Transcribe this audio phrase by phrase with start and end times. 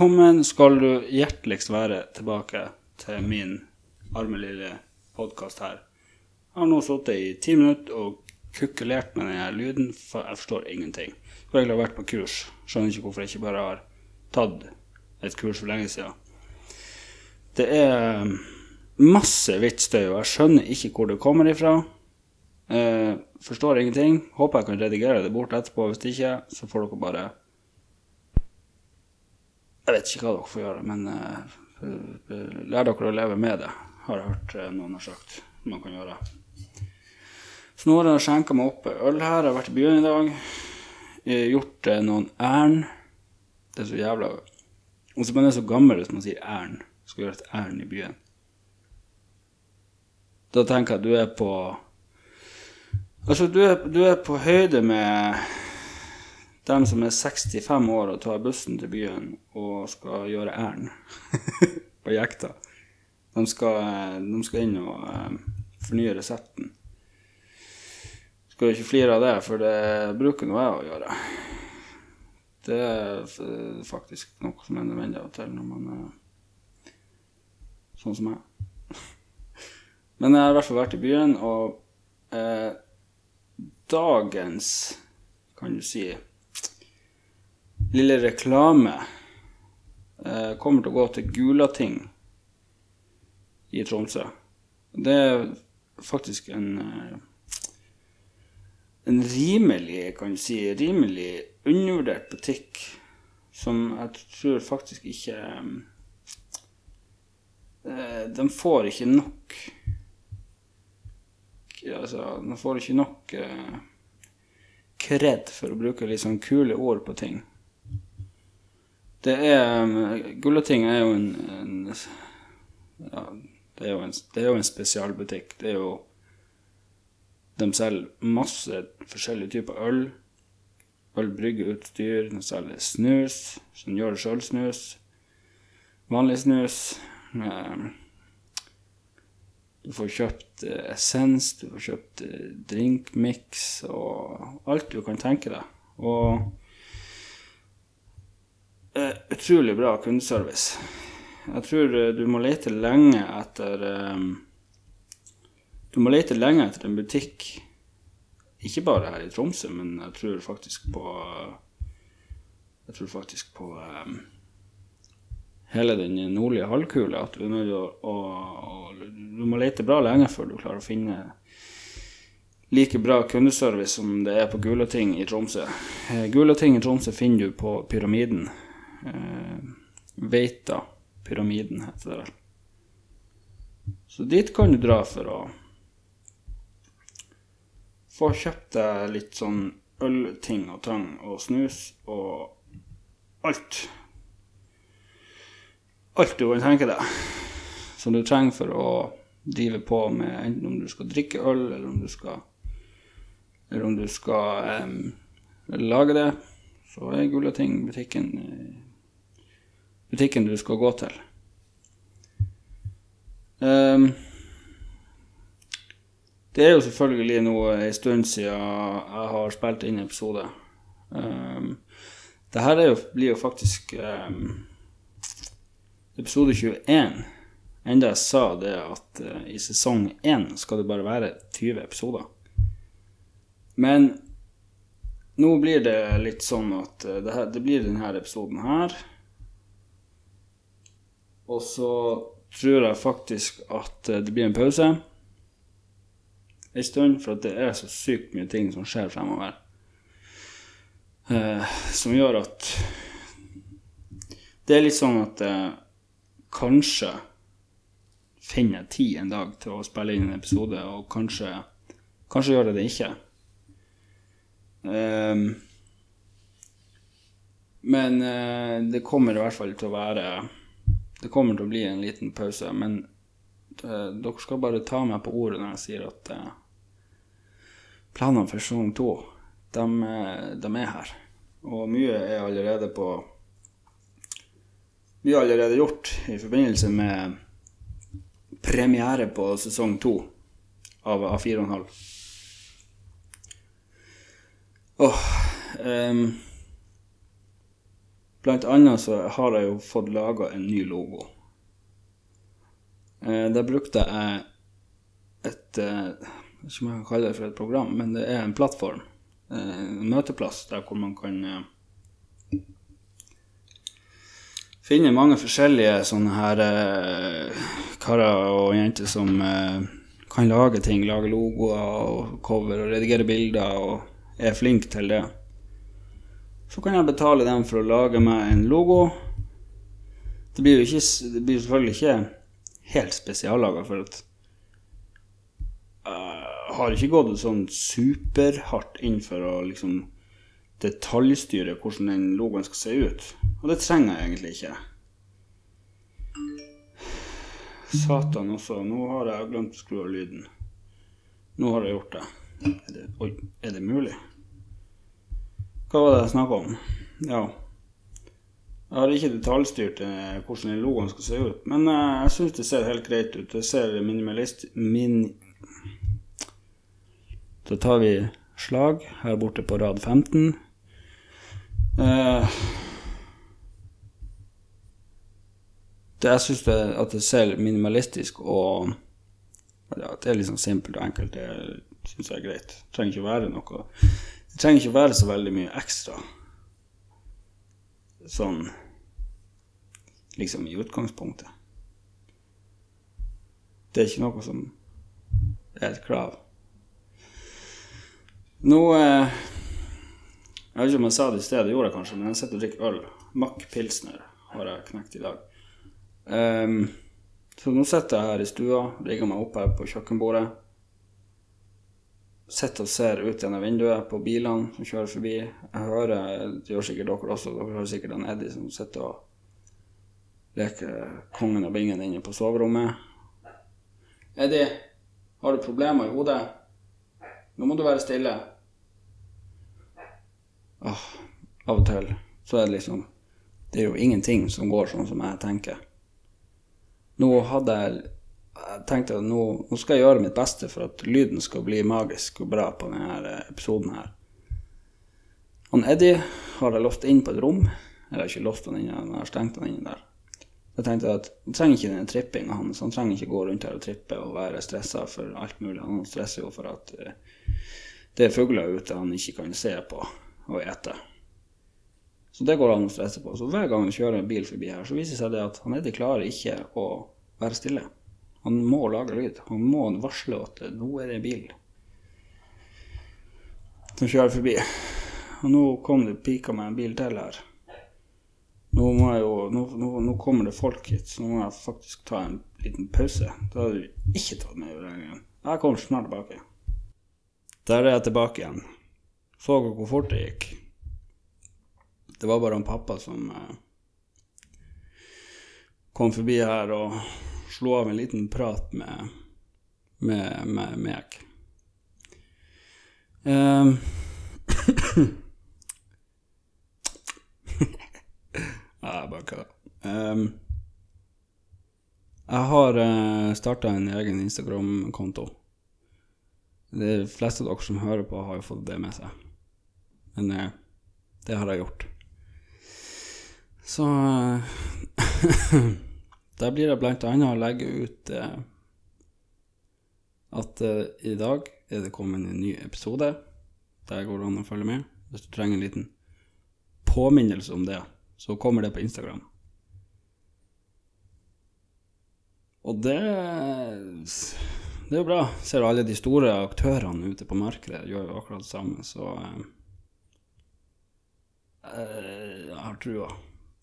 [0.00, 2.60] velkommen skal du hjerteligst være tilbake
[3.02, 3.50] til min
[4.16, 4.70] arme lille
[5.12, 5.74] podkast her.
[6.54, 10.70] Jeg har nå sittet i ti minutter og kukkelert med denne lyden, for jeg forstår
[10.72, 11.12] ingenting.
[11.42, 12.38] Skulle egentlig vært på kurs.
[12.64, 13.82] Skjønner ikke hvorfor jeg ikke bare har
[14.32, 14.64] tatt
[15.20, 16.16] et kurs for lenge siden.
[17.60, 18.32] Det er
[18.96, 21.74] masse vitsstøy, og jeg skjønner ikke hvor det kommer ifra.
[22.72, 24.22] Eh, forstår ingenting.
[24.40, 25.92] Håper jeg kan redigere det bort etterpå.
[25.92, 27.28] Hvis ikke, så får dere bare
[29.90, 31.54] Jeg vet ikke hva dere får gjøre, men uh,
[32.70, 33.70] lær dere å leve med det,
[34.04, 36.14] har jeg hørt eh, noen har sagt man kan gjøre.
[37.74, 39.42] Så nå har jeg skjenka meg opp øl her.
[39.42, 40.30] Jeg har vært i byen i dag.
[41.24, 42.84] Eh, Gjort eh, noen ærend.
[43.74, 44.28] Det er så jævla
[45.16, 46.84] Og så man er så gammel hvis man sier ærend.
[47.08, 48.14] Skal gjøre et ærend i byen.
[50.54, 51.50] Da tenker jeg at du er på
[53.26, 55.42] Altså, du er, du er på høyde med
[56.68, 60.90] dem som er 65 år og tar bussen til byen og skal gjøre ærend
[62.04, 62.52] på jekta.
[63.34, 65.38] De skal, de skal inn og eh,
[65.86, 66.72] fornye resepten.
[68.50, 71.18] Skal ikke flire av det, for det bruker nå jeg å gjøre.
[72.66, 76.08] Det er faktisk noe som er nødvendig av og til når man er
[78.02, 78.40] sånn som meg.
[80.20, 81.78] Men jeg har i hvert fall vært i byen, og
[82.36, 82.72] eh,
[83.90, 84.68] dagens,
[85.56, 86.10] kan du si,
[87.92, 88.94] lille reklame
[90.24, 91.96] eh, kommer til å gå til Gulating
[93.70, 94.26] i Tromsø.
[94.92, 95.44] Det er
[96.04, 97.18] faktisk en eh,
[99.10, 102.78] en rimelig, kan du si, rimelig undervurdert butikk
[103.52, 105.36] som jeg tror faktisk ikke
[107.84, 109.56] eh, De får ikke nok
[111.96, 113.76] Altså, de får ikke nok eh,
[115.00, 117.38] kred, for å bruke litt sånn kule ord på ting.
[119.24, 121.26] Det er Gulating er jo en,
[121.60, 121.72] en
[123.10, 123.24] ja,
[123.76, 125.58] det er jo en, det er jo en spesialbutikk.
[125.60, 125.90] Det er jo
[127.60, 130.02] De selger masse forskjellige typer øl.
[131.20, 132.30] Ølbryggeutstyr.
[132.32, 134.84] De selger snus, som gjør det sjøl-snus.
[136.08, 136.78] Vanlig snus.
[137.34, 137.90] Eh,
[139.80, 145.52] Du får kjøpt eh, essens, du får kjøpt drinkmiks drinkmix og alt du kan tenke
[145.52, 145.64] deg.
[145.96, 146.50] Og
[148.94, 150.78] eh, utrolig bra kundeservice.
[151.46, 153.84] Jeg tror uh, du må lete lenge etter
[154.14, 154.26] um,
[155.90, 157.46] Du må lete lenge etter en butikk,
[158.60, 161.04] ikke bare her i Tromsø, men jeg tror faktisk på
[162.86, 164.20] Jeg tror faktisk på um,
[165.74, 167.18] hele den nordlige halvkule.
[167.18, 168.14] At du, å, å,
[169.14, 171.20] du må lete bra lenge før du klarer å finne
[172.70, 175.64] like bra kundeservice som det er på Gulating i Tromsø.
[176.10, 178.48] Eh, Gulating i Tromsø finner du på Pyramiden.
[179.06, 179.58] Eh,
[180.14, 180.82] Veita
[181.24, 182.26] Pyramiden heter det.
[184.06, 185.38] Så dit kan du dra for å
[188.10, 189.62] få kjøpt deg litt sånn
[190.04, 191.78] ølting og tang og snus
[192.10, 192.50] og
[193.46, 193.84] alt.
[196.20, 197.00] Alt du kan tenke deg
[198.00, 198.90] som du trenger for å
[199.44, 202.42] drive på med enten om du skal drikke øl, eller om du skal
[203.70, 205.12] eller om du skal um,
[205.66, 206.30] lage det,
[206.90, 208.89] så er Gulating butikken eh,
[210.10, 211.14] butikken du skal gå til.
[213.60, 214.12] Um,
[216.54, 220.46] det er jo selvfølgelig nå en stund siden jeg har spilt inn episode.
[221.10, 221.76] Um,
[222.50, 224.66] det her er blir jo faktisk um,
[226.18, 227.22] episode 21.
[227.86, 232.26] Enda jeg sa det at uh, i sesong 1 skal det bare være 20 episoder.
[233.76, 234.10] Men
[235.40, 238.96] nå blir det litt sånn at uh, det, her, det blir denne episoden her.
[241.50, 241.92] Og så
[242.54, 244.92] tror jeg faktisk at eh, det blir en pause
[246.72, 249.56] en stund, for at det er så sykt mye ting som skjer fremover.
[251.30, 252.68] Eh, som gjør at
[254.66, 255.72] Det er litt sånn at eh,
[256.54, 257.10] kanskje
[258.50, 261.50] finner jeg tid en dag til å spille inn en episode, og kanskje,
[262.30, 263.08] kanskje gjør jeg det ikke.
[264.94, 265.44] Ehm,
[267.90, 270.26] men eh, det kommer i hvert fall til å være
[271.20, 272.72] Det kommer til å bli en liten pause.
[272.72, 273.00] Men
[273.84, 276.48] uh, dere skal bare ta meg på ordet når jeg sier at uh,
[278.16, 279.10] planene for sesong to,
[279.70, 281.12] de, eh, de er her.
[281.62, 283.12] Og mye er allerede på
[285.20, 287.34] Mye er allerede gjort i forbindelse med
[288.64, 290.14] premiere på sesong to.
[291.02, 291.84] av A4,5.
[295.00, 295.20] Åh
[295.84, 296.24] ehm,
[298.42, 301.26] Blant annet så har jeg jo fått laga en ny logo.
[303.20, 304.44] Eh, der brukte jeg
[305.50, 306.14] et eh,
[306.64, 309.02] ikke om jeg kan kalle det for et program, men det er en plattform.
[309.52, 312.60] eh, En møteplass der hvor man kan eh,
[314.80, 317.64] finne mange forskjellige sånne her eh,
[318.00, 319.82] karer og jenter som eh,
[320.32, 321.76] kan lage ting, lage logoer
[322.08, 325.24] og cover og redigere bilder og er flink til det.
[326.70, 329.00] Så kan jeg betale dem for å lage meg en logo.
[330.54, 331.02] Det blir jo ikke,
[331.34, 332.14] det blir selvfølgelig ikke
[332.94, 334.20] helt spesiallaga, for at
[336.70, 339.98] jeg har ikke gått sånn superhardt inn for å liksom
[340.80, 343.26] detaljstyre hvordan den logoen skal se ut.
[343.60, 344.74] Og det trenger jeg egentlig ikke.
[347.90, 350.46] Satan også, nå har jeg glemt å skru av lyden.
[351.58, 352.26] Nå har jeg gjort det.
[352.70, 353.32] Er det, oi,
[353.66, 354.14] er det mulig?
[355.90, 356.74] Hva var det jeg snakka om?
[357.26, 357.40] Ja.
[358.90, 362.54] Jeg har ikke detaljstyrt eh, hvordan den logoen skal se ut, men eh, jeg syns
[362.58, 363.48] det ser helt greit ut.
[363.50, 364.64] Det ser minimalist...
[364.74, 365.34] Min...
[367.66, 368.12] Da tar vi
[368.58, 370.54] slag her borte på rad 15.
[371.98, 372.56] Eh,
[376.22, 378.92] det, jeg syns at det ser minimalistisk og
[379.96, 381.34] ja, Det er liksom simpelt og enkelt.
[381.34, 382.76] Det syns jeg er greit.
[382.78, 383.88] Det trenger ikke å være noe
[384.50, 386.18] Det trenger ikke å være så veldig mye ekstra.
[388.30, 388.64] Sånn
[390.40, 391.48] liksom i utgangspunktet.
[393.92, 394.62] Det er ikke noe som
[395.80, 396.36] er et krav.
[398.60, 399.38] Nå eh,
[400.70, 402.38] Jeg vet ikke om jeg sa det i sted, det gjorde jeg kanskje, men jeg
[402.40, 402.98] sitter og drikker øl.
[403.42, 404.20] Mack Pilsner
[404.52, 405.40] har jeg knekt i dag.
[406.30, 406.76] Um,
[407.58, 410.44] så nå sitter jeg her i stua, rigger meg opp her på kjøkkenbordet.
[412.50, 415.34] Sitter og ser ut gjennom vinduet på bilene som kjører forbi.
[415.38, 416.14] Jeg hører,
[416.58, 421.68] det gjør sikkert dere også, dere hører sikkert han Eddie som sitter og leker kongen
[421.68, 422.98] og bingen inne på soverommet.
[424.34, 424.66] Eddie,
[425.40, 426.40] har du problemer i hodet?
[427.54, 428.32] Nå må du være stille.
[430.80, 431.06] Åh,
[431.68, 432.10] av og til
[432.48, 433.02] så er det liksom
[433.70, 435.76] Det er jo ingenting som går sånn som jeg tenker.
[437.22, 437.98] Nå hadde jeg
[438.60, 441.82] jeg tenkte at nå, nå skal jeg gjøre mitt beste for at lyden skal bli
[441.86, 444.12] magisk og bra på denne episoden her.
[445.70, 446.18] Han Eddie
[446.58, 447.64] har jeg låst inn på et rom.
[448.10, 450.00] Eller ikke låst han inne, men jeg har stengt han inne der.
[450.78, 452.80] Jeg tenkte at han trenger ikke den trippinga hans.
[452.82, 455.78] Han trenger ikke gå rundt her og trippe og være stressa for alt mulig.
[455.84, 457.14] Han stresser jo for at eh,
[458.18, 460.00] det er fugler ute han ikke kan se på
[460.50, 460.96] og ete.
[462.34, 463.36] Så det går an å stresse på.
[463.36, 465.60] Så hver gang han kjører en bil forbi her, så viser det seg det at
[465.62, 466.86] han Eddie klarer ikke å
[467.42, 467.84] være stille.
[468.46, 469.40] Han må lage lyd.
[469.48, 471.48] Han må varsle at nå er det en bil
[474.00, 474.56] som kjører forbi.
[475.44, 477.36] Og nå kom det pika meg en bil til her.
[478.70, 481.56] Nå, må jeg jo, nå, nå, nå kommer det folk hit, så nå må jeg
[481.58, 483.28] faktisk ta en liten pause.
[483.52, 485.24] Da hadde vi ikke tatt med i regningen.
[485.44, 486.38] Jeg kommer snart tilbake.
[487.68, 488.62] Der er jeg tilbake igjen.
[489.40, 490.46] Så dere hvor fort det gikk?
[492.20, 493.52] Det var bare han pappa som eh,
[495.96, 496.96] kom forbi her og
[497.50, 499.08] slo av en liten prat med,
[499.98, 501.04] med, med meg.
[503.22, 503.78] Um,
[508.80, 509.50] ja, jeg bare kødder.
[509.82, 510.32] Um,
[512.30, 515.28] jeg har uh, starta en egen Instagram-konto.
[516.70, 519.10] De fleste av dere som hører på, har jo fått det med seg.
[520.14, 520.48] Men uh,
[521.26, 521.86] det har jeg gjort.
[523.66, 524.38] Så uh,
[526.40, 528.36] Der blir det annet å legge ut eh,
[530.30, 533.12] at eh, i dag er det kommet en ny episode.
[533.90, 534.86] Der går det an å følge med.
[535.10, 535.88] Hvis du trenger en liten
[536.88, 537.82] påminnelse om det,
[538.16, 539.20] så kommer det på Instagram.
[542.62, 543.00] Og det
[544.90, 545.20] Det er jo bra.
[545.42, 549.12] Ser du alle de store aktørene ute på markedet gjør jo akkurat det samme, så
[551.68, 553.10] eh, Jeg har trua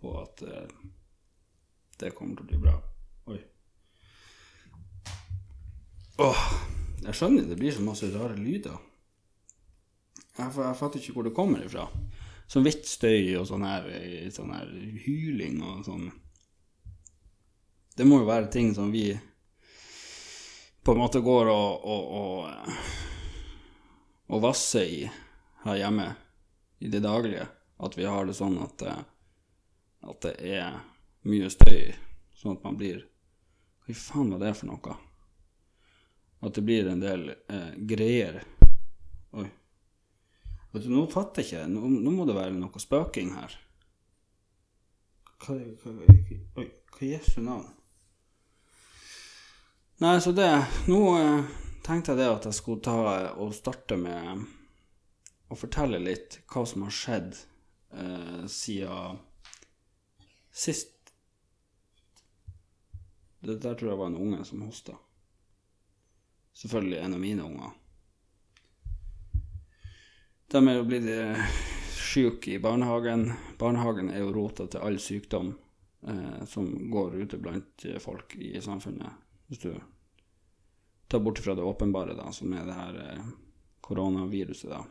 [0.01, 0.69] på at eh,
[1.99, 2.75] det kommer til å bli bra.
[3.31, 3.39] Oi.
[6.23, 6.43] Åh,
[7.05, 8.77] jeg skjønner det blir så masse rare lyder.
[10.37, 11.87] Jeg, jeg fatter ikke hvor det kommer ifra.
[12.47, 13.87] Sånn hvitt støy og sånn her,
[14.33, 14.69] sånn her
[15.03, 16.07] hyling og sånn.
[17.97, 19.09] Det må jo være ting som vi
[20.85, 22.75] på en måte går og, og, og,
[24.31, 25.01] og vasser i
[25.65, 26.05] her hjemme
[26.79, 27.47] i det daglige.
[27.83, 28.85] At vi har det sånn at,
[30.07, 30.77] at det er
[31.27, 31.91] mye støy,
[32.37, 33.05] sånn at man blir
[33.85, 34.95] Hva faen var det for noe?
[36.43, 38.41] At det blir en del eh, greier.
[39.33, 39.47] Oi.
[40.73, 41.69] Vet du, nå fatter jeg ikke.
[41.71, 43.55] Nå, nå må det være noe spøking her.
[45.41, 45.93] Hva, hva,
[46.61, 47.71] oi, hva Jesu navn?
[50.03, 50.49] Nei, så det
[50.91, 51.55] Nå eh,
[51.85, 52.97] tenkte jeg det at jeg skulle ta
[53.39, 54.43] og starte med
[55.47, 57.37] å fortelle litt hva som har skjedd
[57.95, 59.23] eh, siden
[60.51, 60.96] sist
[63.47, 64.97] Det der tror jeg var en unge som hosta.
[66.53, 67.75] Selvfølgelig en av mine unger.
[70.51, 71.43] De er jo blitt eh,
[71.95, 73.29] syke i barnehagen.
[73.59, 75.53] Barnehagen er jo rota til all sykdom
[76.07, 79.15] eh, som går ute blant eh, folk i samfunnet.
[79.47, 79.69] Hvis du
[81.07, 83.29] tar bort fra det åpenbare, da, som er det her eh,
[83.87, 84.81] koronaviruset, da.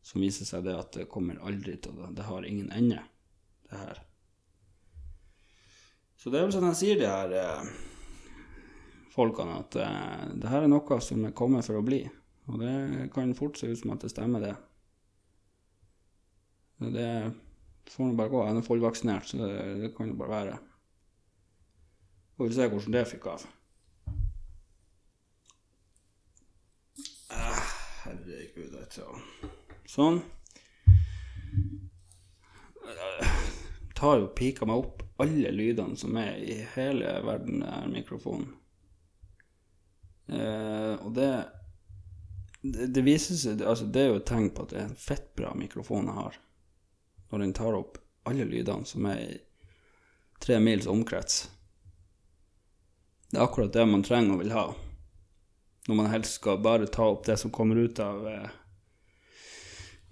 [0.00, 2.14] Som viser seg det at det kommer aldri til det.
[2.16, 3.04] Det har ingen ende,
[3.68, 4.02] det her.
[6.22, 7.70] Så det er vel sånn jeg sier de her eh,
[9.10, 12.04] folkene, at eh, det her er noe som er kommet for å bli.
[12.46, 14.52] Og det kan fort se ut som at det stemmer, det.
[16.94, 17.08] Det
[17.90, 18.44] får nå bare gå.
[18.46, 19.50] Jeg er fullvaksinert, så det,
[19.82, 20.56] det kan jo bare være.
[22.38, 23.50] Får vi se hvordan det fikk av.
[27.34, 27.68] Ah,
[28.06, 29.22] herregud, du.
[29.90, 30.22] Sånn.
[32.86, 33.32] Jeg
[33.98, 38.50] tar jo pika meg opp alle lydene som er i hele verden, er mikrofonen.
[40.26, 41.30] Eh, og det,
[42.62, 45.00] det, det viser seg altså Det er jo et tegn på at det er en
[45.02, 46.38] fettbra mikrofon jeg har,
[47.32, 47.98] når den tar opp
[48.30, 49.32] alle lydene som er i
[50.42, 51.44] tre mils omkrets.
[53.30, 54.66] Det er akkurat det man trenger og vil ha,
[55.88, 58.50] når man helst skal bare ta opp det som kommer ut av eh,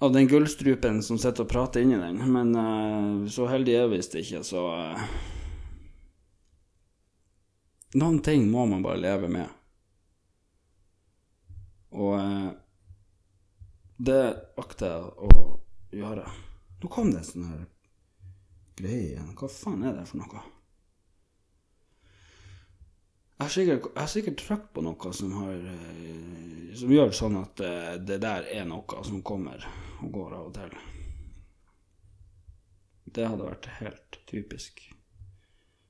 [0.00, 2.22] av den gullstrupen som sitter og prater inni den.
[2.32, 5.10] Men uh, så heldig er visst ikke, så uh,
[8.00, 9.48] Noen ting må man bare leve med.
[11.90, 12.52] Og uh,
[14.00, 14.22] det
[14.62, 15.44] akter jeg å
[15.98, 16.24] gjøre.
[16.80, 17.66] Nå kom det en sånn her
[18.80, 19.34] greie igjen.
[19.36, 20.44] Hva faen er det for noe?
[23.40, 25.62] Jeg har sikkert, jeg sikkert trykt på noe som, har,
[26.76, 27.62] som gjør sånn at
[28.04, 29.64] det der er noe som kommer
[30.04, 30.74] og går av og til.
[33.08, 34.84] Det hadde vært helt typisk.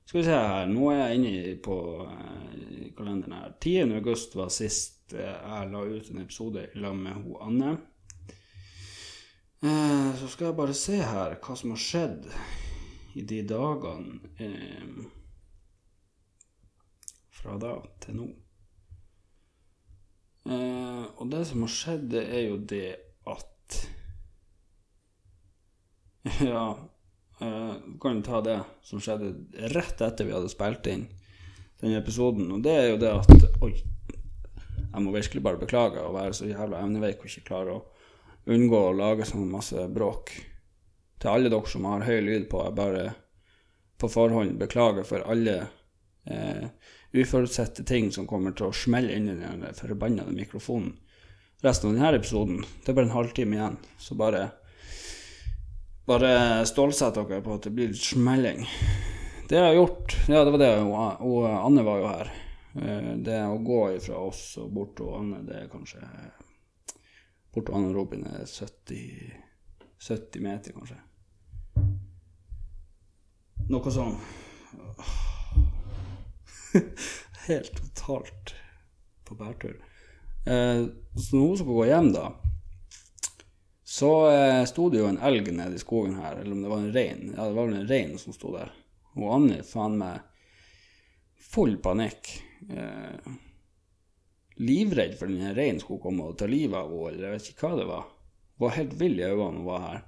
[0.07, 1.75] Skal vi se her, nå er jeg inne på
[2.07, 3.53] uh, kalenderen her.
[3.59, 3.93] 10.
[3.99, 7.77] august var sist jeg la ut en episode i lag med ho Anne.
[9.61, 12.29] Så skal jeg bare se her hva som har skjedd
[13.19, 14.47] i de dagene
[17.41, 18.27] fra da til nå.
[21.17, 22.87] og det som har skjedd, det er jo det
[23.29, 23.81] at
[26.51, 26.65] Ja,
[27.41, 29.33] eh, kan ta det som skjedde
[29.73, 31.07] rett etter vi hadde spilt inn
[31.81, 32.51] den episoden.
[32.53, 33.73] Og det er jo det at Oi,
[34.91, 38.79] jeg må virkelig bare beklage å være så jævla evneveik og ikke klare å unngå
[38.87, 40.33] å lage sånn masse bråk.
[41.21, 43.03] Til alle dere som har høy lyd på, jeg bare
[44.01, 45.57] på forhånd beklager for alle
[46.25, 46.65] eh,
[47.13, 50.95] uforutsette ting som kommer til å smelle inn i den forbannede mikrofonen.
[51.61, 54.47] Resten av denne episoden, det er bare en halvtime igjen, så bare
[56.09, 58.65] bare stålsett dere på at det blir litt smelling.
[59.47, 60.71] Det jeg har gjort Ja, det var det.
[60.81, 62.31] Og, Anne var jo her.
[62.81, 66.01] Eh, det å gå fra oss og bort til Anne, det er kanskje
[67.51, 69.33] Bort til Anne og Robin er 70,
[69.99, 71.01] 70 meter, kanskje.
[73.71, 74.15] Noe sånn
[77.47, 78.55] Helt totalt
[79.27, 79.75] på bærtur.
[80.45, 80.87] Eh,
[81.17, 82.29] så når hun skal gå hjem, da
[83.91, 86.79] så eh, sto det jo en elg nede i skogen her, eller om det var
[86.79, 87.33] en rein.
[87.35, 88.69] Ja, det var vel en rein som sto der.
[89.17, 90.21] Og Anni, faen meg
[91.51, 92.29] full panikk.
[92.71, 93.33] Eh,
[94.63, 97.67] livredd for den reinen skulle komme og ta livet av henne, eller jeg vet ikke
[97.67, 98.07] hva det var.
[98.63, 99.99] Var helt vill i øynene hun var her.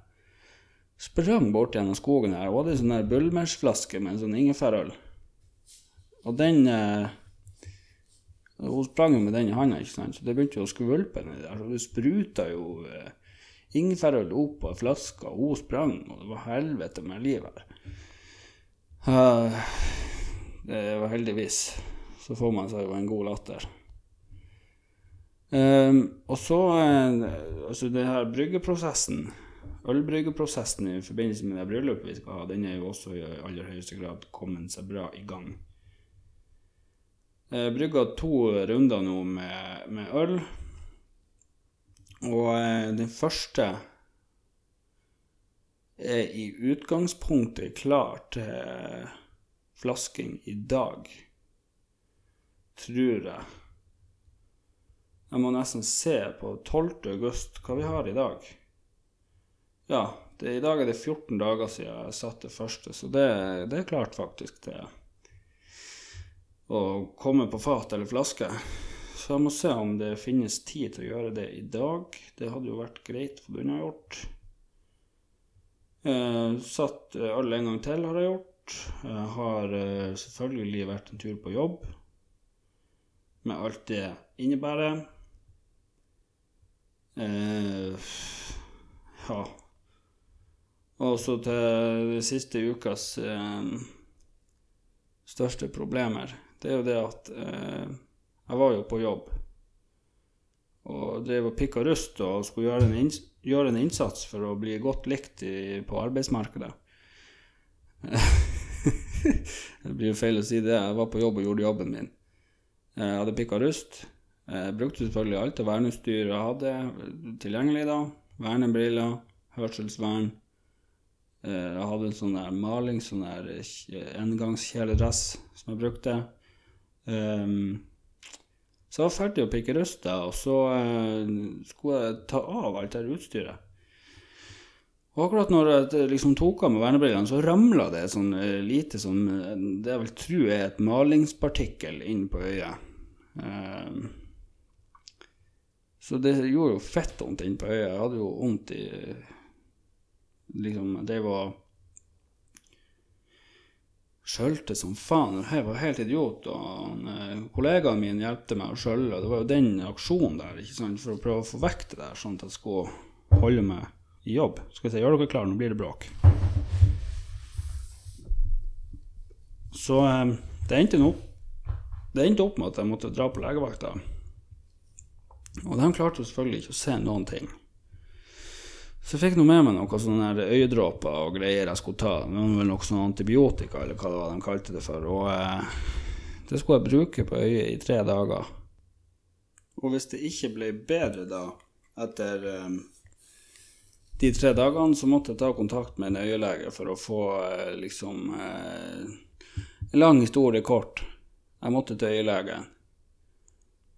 [1.04, 4.94] Sprang bort gjennom skogen her Hun hadde en sånn Bulmers-flaske med en sånn ingefærøl.
[6.24, 7.08] Og den eh,
[8.64, 11.24] Hun sprang jo med den i handa, ikke sant, så det begynte jo å skvulpe
[11.26, 11.58] nedi der.
[11.58, 13.10] Så det spruta jo eh,
[13.74, 17.64] Ingefærøl opp av flaska, og hun sprang, og det var helvete med liv her.
[19.04, 19.50] Uh,
[20.64, 21.58] det var heldigvis.
[22.22, 23.66] Så får man seg jo en god latter.
[25.54, 27.26] Um, og så uh,
[27.66, 29.26] Altså, den her bryggeprosessen,
[29.90, 33.66] ølbryggeprosessen i forbindelse med det bryllupet vi skal ha, den er jo også i aller
[33.68, 35.50] høyeste grad kommet seg bra i gang.
[37.54, 40.38] Uh, brygga to runder nå med, med øl.
[42.24, 43.66] Og eh, den første
[46.00, 49.04] er i utgangspunktet klar til
[49.76, 51.10] flasking i dag,
[52.80, 53.44] tror jeg.
[55.34, 57.10] Jeg må nesten se på 12.
[57.16, 58.50] august hva vi har i dag.
[59.90, 60.04] Ja,
[60.40, 63.26] det, i dag er det 14 dager siden jeg satte første, så det,
[63.70, 64.80] det er klart faktisk det.
[66.68, 66.80] Å
[67.20, 68.48] komme på fat eller flaske.
[69.14, 72.16] Så jeg må se om det finnes tid til å gjøre det i dag.
[72.38, 74.18] Det hadde jo vært greit å få det unnagjort.
[76.04, 78.76] Eh, satt alle en gang til, har jeg gjort.
[79.04, 81.84] Jeg har eh, selvfølgelig vært en tur på jobb,
[83.44, 84.06] med alt det
[84.40, 85.02] innebærer.
[87.20, 88.08] Eh,
[89.28, 89.42] ja.
[91.04, 93.68] Og så til de siste ukas eh,
[95.28, 96.32] største problemer.
[96.64, 97.88] Det er jo det at eh,
[98.48, 99.26] jeg var jo på jobb
[100.88, 103.10] og drev og pikka rust og skulle gjøre en,
[103.44, 106.70] gjøre en, innsats for å bli godt likt i, på arbeidsmarkedet.
[109.84, 110.72] det blir jo feil å si det.
[110.72, 112.10] Jeg var på jobb og gjorde jobben min.
[113.00, 114.04] Jeg hadde pikka rust.
[114.48, 116.72] Jeg brukte selvfølgelig alt av verneutstyr jeg hadde
[117.44, 117.98] tilgjengelig da.
[118.44, 119.18] Vernebriller,
[119.56, 120.30] hørselsvern.
[121.44, 123.52] Jeg hadde en sånn der maling, sånn der
[124.20, 125.26] engangskjeledress
[125.60, 126.16] som jeg brukte.
[127.04, 127.82] Um,
[128.88, 131.28] så jeg var ferdig å pikke røsta, og så uh,
[131.68, 133.70] skulle jeg ta av alt det utstyret.
[135.14, 138.98] Og akkurat når jeg liksom tok av meg vernebrillene, så ramla det sånn uh, lite
[138.98, 139.22] sånn
[139.84, 142.90] Det jeg vil tro er et malingspartikkel inn på øyet.
[143.38, 144.08] Um,
[146.04, 147.88] så det gjorde jo fett vondt inn på øyet.
[147.88, 148.84] Jeg hadde jo vondt i
[150.54, 151.48] Liksom, det var
[154.24, 155.42] skjølte som faen.
[155.44, 156.46] Jeg var helt idiot.
[156.50, 159.20] Og eh, kollegaen min hjalp meg å skjølle.
[159.20, 160.62] Det var jo den aksjonen der
[161.00, 163.90] for å prøve å få vekk det der, sånn at jeg skulle holde meg
[164.24, 164.62] i jobb.
[164.72, 166.08] Skal vi se, gjør dere klare, nå blir det bråk.
[169.84, 170.34] Så eh,
[170.68, 171.12] det endte nå
[172.14, 173.90] Det endte opp med at jeg måtte dra på legevakta.
[175.64, 177.50] Og de klarte jo selvfølgelig ikke å se noen ting.
[179.04, 182.14] Så jeg fikk noe med meg noen sånne øyedråper og greier jeg skulle ta.
[182.24, 185.04] Vel noe sånn antibiotika, eller hva det var de kalte det for.
[185.04, 185.82] Og eh,
[186.48, 188.48] det skulle jeg bruke på øyet i tre dager.
[189.82, 191.42] Og hvis det ikke ble bedre da,
[192.00, 192.78] etter eh,
[194.24, 197.74] de tre dagene, så måtte jeg ta kontakt med en øyelege for å få eh,
[197.84, 199.04] liksom eh,
[199.92, 201.04] En lang historie kort.
[201.60, 202.64] Jeg måtte til øyelegen.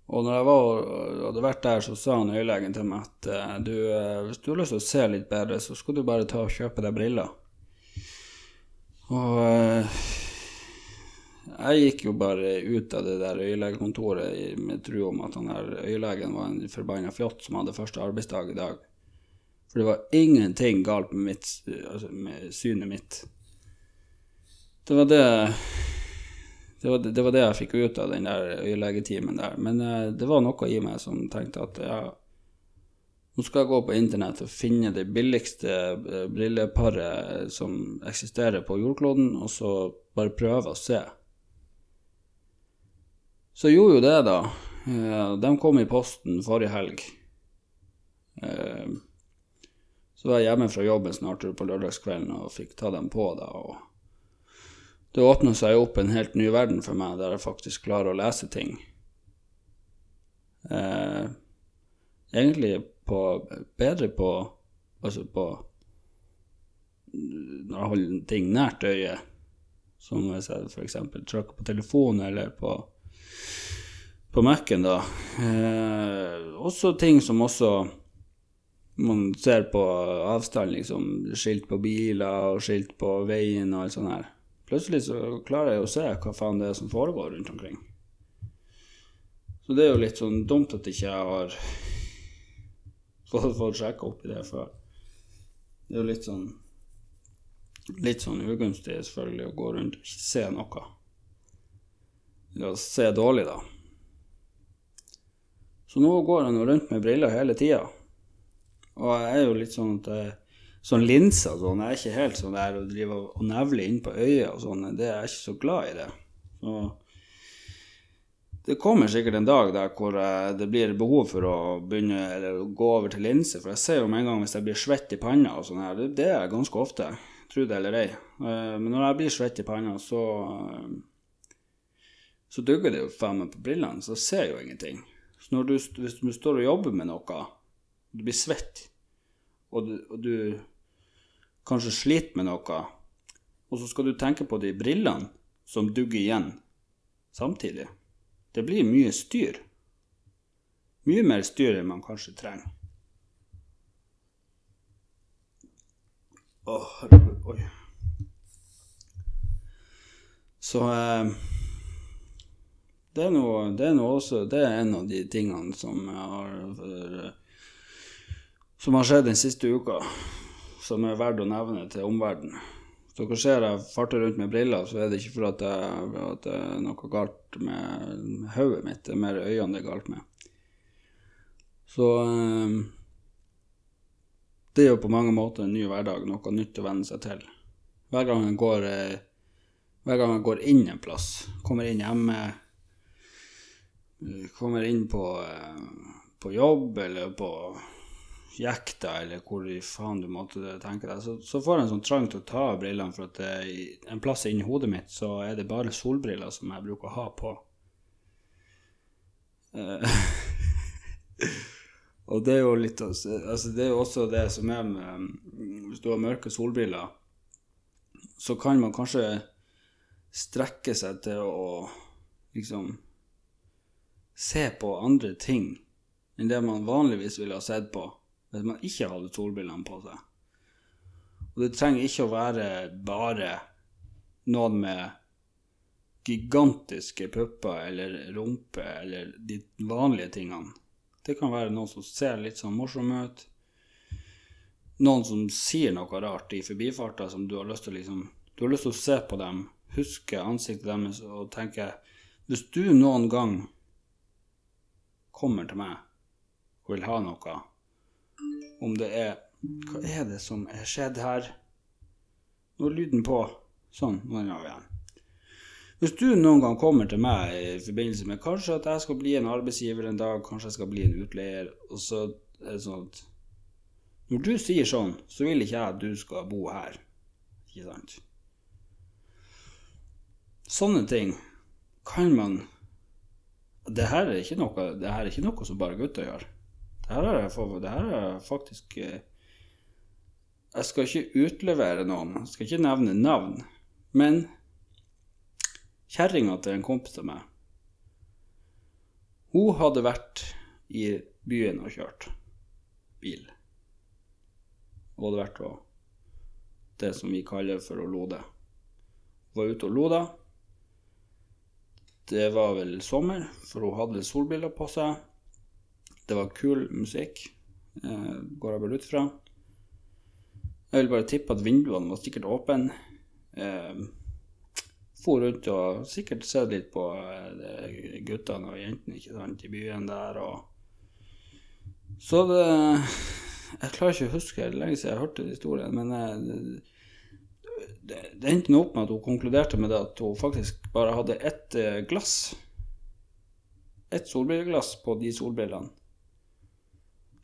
[0.06, 0.84] Og når jeg var,
[1.24, 4.52] hadde vært der, så sa han øyelegen til meg at uh, du, uh, hvis du
[4.52, 6.94] har lyst til å se litt bedre, så skal du bare ta og kjøpe deg
[6.94, 7.32] briller.
[9.10, 9.98] Og uh,
[11.56, 15.72] jeg gikk jo bare ut av det der øyelegekontoret med tro om at han der
[15.86, 18.78] øyelegen var en forbanna fjott som hadde første arbeidsdag i dag.
[19.72, 21.50] For det var ingenting galt med, mitt,
[21.90, 23.24] altså med synet mitt.
[24.86, 25.24] Det var det
[26.80, 29.56] det var, det var, det jeg fikk ut av den der øyelegetimen der.
[29.56, 32.00] Men uh, det var noe i meg som tenkte at ja,
[33.36, 38.78] nå skal jeg gå på internett og finne det billigste uh, brilleparet som eksisterer på
[38.82, 39.72] jordkloden, og så
[40.16, 41.00] bare prøve å se.
[43.56, 44.38] Så jeg gjorde jo det, da.
[44.86, 47.06] Uh, de kom i posten forrige helg.
[50.14, 53.46] så var jeg hjemme fra jobben snart på lørdagskvelden og fikk ta dem på, da.
[53.48, 53.78] og
[55.16, 58.18] det åpna seg opp en helt ny verden for meg, der jeg faktisk klarer å
[58.18, 58.74] lese ting.
[60.68, 61.24] Eh,
[62.36, 62.74] egentlig
[63.08, 63.22] på,
[63.78, 64.30] bedre på
[65.06, 65.42] Altså på
[67.12, 69.20] Når jeg holder ting nært øyet,
[70.02, 70.96] som hvis jeg f.eks.
[71.28, 72.72] trykker på telefonen eller på,
[74.32, 74.96] på Mac-en, da.
[75.38, 77.70] Eh, også ting som også
[79.06, 79.84] man ser på
[80.26, 81.06] avstand, liksom.
[81.36, 84.32] Skilt på biler og skilt på veien og alt sånt her
[84.66, 87.78] plutselig så klarer jeg å se hva faen det er som foregår rundt omkring.
[89.66, 91.56] Så det er jo litt sånn dumt at ikke jeg har
[93.30, 94.70] fått, fått sjekka opp i det før.
[95.86, 96.46] Det er jo litt sånn
[98.02, 100.84] litt sånn ugunstig selvfølgelig å gå rundt og ikke se noe.
[102.56, 103.60] Eller å se dårlig, da.
[105.86, 107.84] Så nå går jeg nå rundt med briller hele tida.
[108.96, 110.32] Og jeg er jo litt sånn at jeg
[110.86, 111.82] sånn linser og sånn.
[111.82, 114.86] Jeg er ikke helt sånn der å drive og nevle inn på øyet og sånn.
[114.98, 116.06] Det er jeg ikke så glad i det.
[116.60, 116.76] Så
[118.66, 122.62] det kommer sikkert en dag der hvor eh, det blir behov for å begynne eller
[122.74, 123.62] gå over til linser.
[123.62, 125.82] For jeg ser jo med en gang hvis jeg blir svett i panna og sånn
[125.84, 127.10] her, det er jeg ganske ofte.
[127.52, 128.08] Tro det eller ei.
[128.10, 130.22] Eh, men når jeg blir svett i panna, så
[132.56, 135.00] så dugger det jo faen meg på brillene, så ser jeg jo ingenting.
[135.42, 137.40] Så du, hvis du står og jobber med noe,
[138.16, 138.86] du blir svett,
[139.74, 140.32] og du, og du
[141.66, 142.80] kanskje sliter med noe,
[143.66, 145.30] og så skal du tenke på de brillene
[145.66, 146.50] som dugger igjen
[147.34, 147.88] samtidig.
[148.54, 149.58] Det blir mye styr.
[151.06, 152.70] Mye mer styr enn man kanskje trenger.
[156.66, 157.44] Å, herregud.
[157.46, 157.66] Oi.
[160.66, 161.28] Så eh,
[163.14, 166.50] det er noe, det er noe også Det er en av de tingene som har
[166.58, 167.28] eh,
[168.82, 170.00] Som har skjedd den siste uka,
[170.86, 172.74] som er verdt å nevne til omverdenen.
[173.16, 175.76] Så dere ser jeg farter rundt med briller, så er det ikke for at det,
[176.44, 180.50] det er noe galt med, hodet mitt, det er mer øynene det er galt med.
[181.88, 182.74] Så eh,
[184.76, 187.40] det er jo på mange måter en ny hverdag, noe nytt å venne seg til.
[188.12, 189.16] Hver gang jeg går, eh,
[190.12, 191.30] gang jeg går inn en plass,
[191.64, 192.36] kommer inn hjemme,
[194.20, 195.24] eh, kommer inn på,
[196.36, 197.50] på jobb eller på
[198.60, 202.28] jekta, eller hvor faen du måtte tenke deg, så, så får jeg en sånn trang
[202.30, 205.38] til å ta av brillene, for at det, er en plass inni hodet mitt så
[205.44, 207.52] er det bare solbriller som jeg bruker å ha på.
[209.76, 210.16] Uh,
[212.32, 215.26] og det er jo litt altså Det er jo også det som er med
[215.90, 217.10] Hvis du har mørke solbriller,
[218.40, 219.26] så kan man kanskje
[220.32, 221.90] strekke seg til å
[222.56, 222.94] liksom
[224.36, 225.74] se på andre ting
[226.36, 228.06] enn det man vanligvis ville ha sett på
[228.50, 230.18] hvis man ikke hadde solbrillene på seg.
[231.56, 232.66] Og det trenger ikke å være
[233.06, 233.52] bare
[234.52, 235.22] noen med
[236.26, 240.74] gigantiske pupper eller rumpe eller de vanlige tingene.
[241.26, 243.44] Det kan være noen som ser litt sånn morsom ut.
[245.06, 248.64] Noen som sier noe rart i forbifarta som du har lyst til å liksom Du
[248.64, 249.58] har lyst til å se på dem,
[249.92, 251.90] huske ansiktet deres og tenke
[252.48, 253.56] Hvis du noen gang
[255.36, 255.98] kommer til meg
[256.86, 257.56] og vil ha noe
[258.80, 259.36] om det er
[259.88, 261.48] Hva er det som er skjedd her?
[262.76, 263.38] Nå er lyden på.
[263.94, 264.84] Sånn, nå er den igjen.
[265.96, 269.32] Hvis du noen gang kommer til meg i forbindelse med kanskje at jeg skal bli
[269.38, 272.26] en arbeidsgiver en dag, kanskje jeg skal bli en utleier, og så
[272.60, 273.22] er det sånn at
[274.28, 276.98] Når du sier sånn, så vil ikke jeg at du skal bo her.
[277.70, 278.16] Ikke sant?
[280.66, 281.36] Sånne ting
[282.04, 282.56] kan man
[283.86, 286.44] Det her er ikke noe, er ikke noe som bare gutter gjør.
[287.06, 289.20] Det her er, for, det her er faktisk eh,
[290.74, 293.60] Jeg skal ikke utlevere noen, jeg skal ikke nevne navn,
[294.10, 294.42] men
[296.10, 297.44] kjerringa til en kompis av meg
[299.54, 300.42] Hun hadde vært
[300.90, 301.06] i
[301.46, 302.28] byen og kjørt
[303.22, 303.46] bil.
[305.16, 305.70] Hun hadde vært på
[307.00, 308.40] det som vi kaller for å lode.
[309.52, 310.20] Hun var ute og loda.
[312.26, 315.16] Det var vel sommer, for hun hadde solbriller på seg.
[316.26, 317.42] Det var kul musikk,
[318.02, 319.24] eh, går jeg vel ut fra.
[320.92, 322.92] Jeg vil bare tippe at vinduene var sikkert åpne.
[323.56, 324.06] Eh,
[325.26, 330.06] for rundt og sikkert sett litt på eh, guttene og jentene ikke sant, i byen
[330.08, 330.38] der.
[330.42, 332.66] Og så det
[333.82, 336.36] Jeg klarer ikke å huske det lenge siden jeg hørte historien, men eh,
[338.06, 341.40] det, det endte opp med at hun konkluderte med det at hun faktisk bare hadde
[341.50, 342.54] ett eh, glass.
[344.14, 345.90] Ett solbrilleglass på de solbrillene.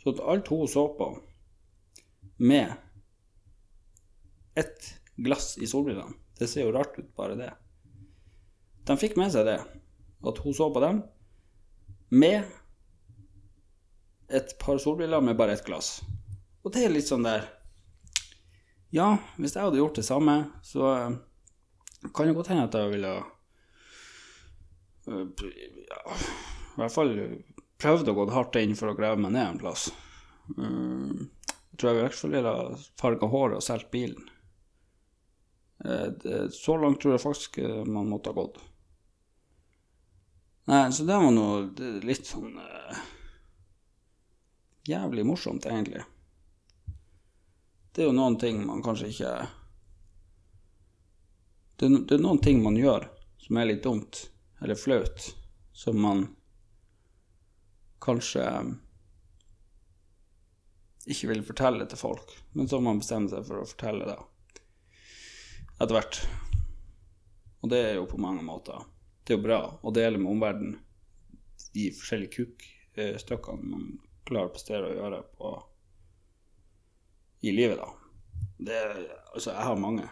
[0.02, 1.12] Så at alt hun så på
[2.42, 2.72] med
[4.58, 7.52] ett glass i solbrillene Det ser jo rart ut, bare det.
[8.82, 9.60] De fikk med seg det,
[10.26, 11.04] at hun så på dem
[12.12, 12.42] med
[14.32, 16.00] et par solbriller med bare ett glass.
[16.64, 17.46] Og det er litt sånn der
[18.92, 20.34] Ja, hvis jeg hadde gjort det samme,
[20.66, 21.14] så eh,
[22.12, 23.12] kan det godt hende at jeg ville
[25.06, 25.22] uh,
[25.86, 27.14] ja, I hvert fall
[27.82, 29.88] prøvd å gå hardt inn for å grave meg ned en plass.
[30.56, 31.26] Uh,
[31.72, 32.54] jeg tror jeg i hvert fall ville
[33.00, 34.28] farga håret og solgt bilen.
[35.84, 38.60] Uh, det, så langt tror jeg faktisk uh, man måtte ha gått.
[40.70, 42.54] Nei, så det var noe litt sånn
[44.86, 46.00] Jævlig morsomt, egentlig.
[47.94, 49.32] Det er jo noen ting man kanskje ikke
[51.82, 53.08] det, det er noen ting man gjør
[53.42, 54.18] som er litt dumt,
[54.62, 55.24] eller flaut,
[55.74, 56.24] som man
[58.02, 58.44] kanskje
[61.10, 64.18] ikke vil fortelle til folk, men så må man bestemme seg for å fortelle det
[65.82, 66.20] etter hvert.
[67.62, 68.84] Og det er jo på mange måter
[69.22, 70.78] Det er jo bra å dele med omverdenen
[71.72, 73.84] de forskjellige kukkstykkene man
[74.26, 75.52] klarer å prestere å gjøre på,
[77.42, 77.88] i livet, da.
[78.62, 78.80] Det,
[79.34, 80.08] altså, jeg har mange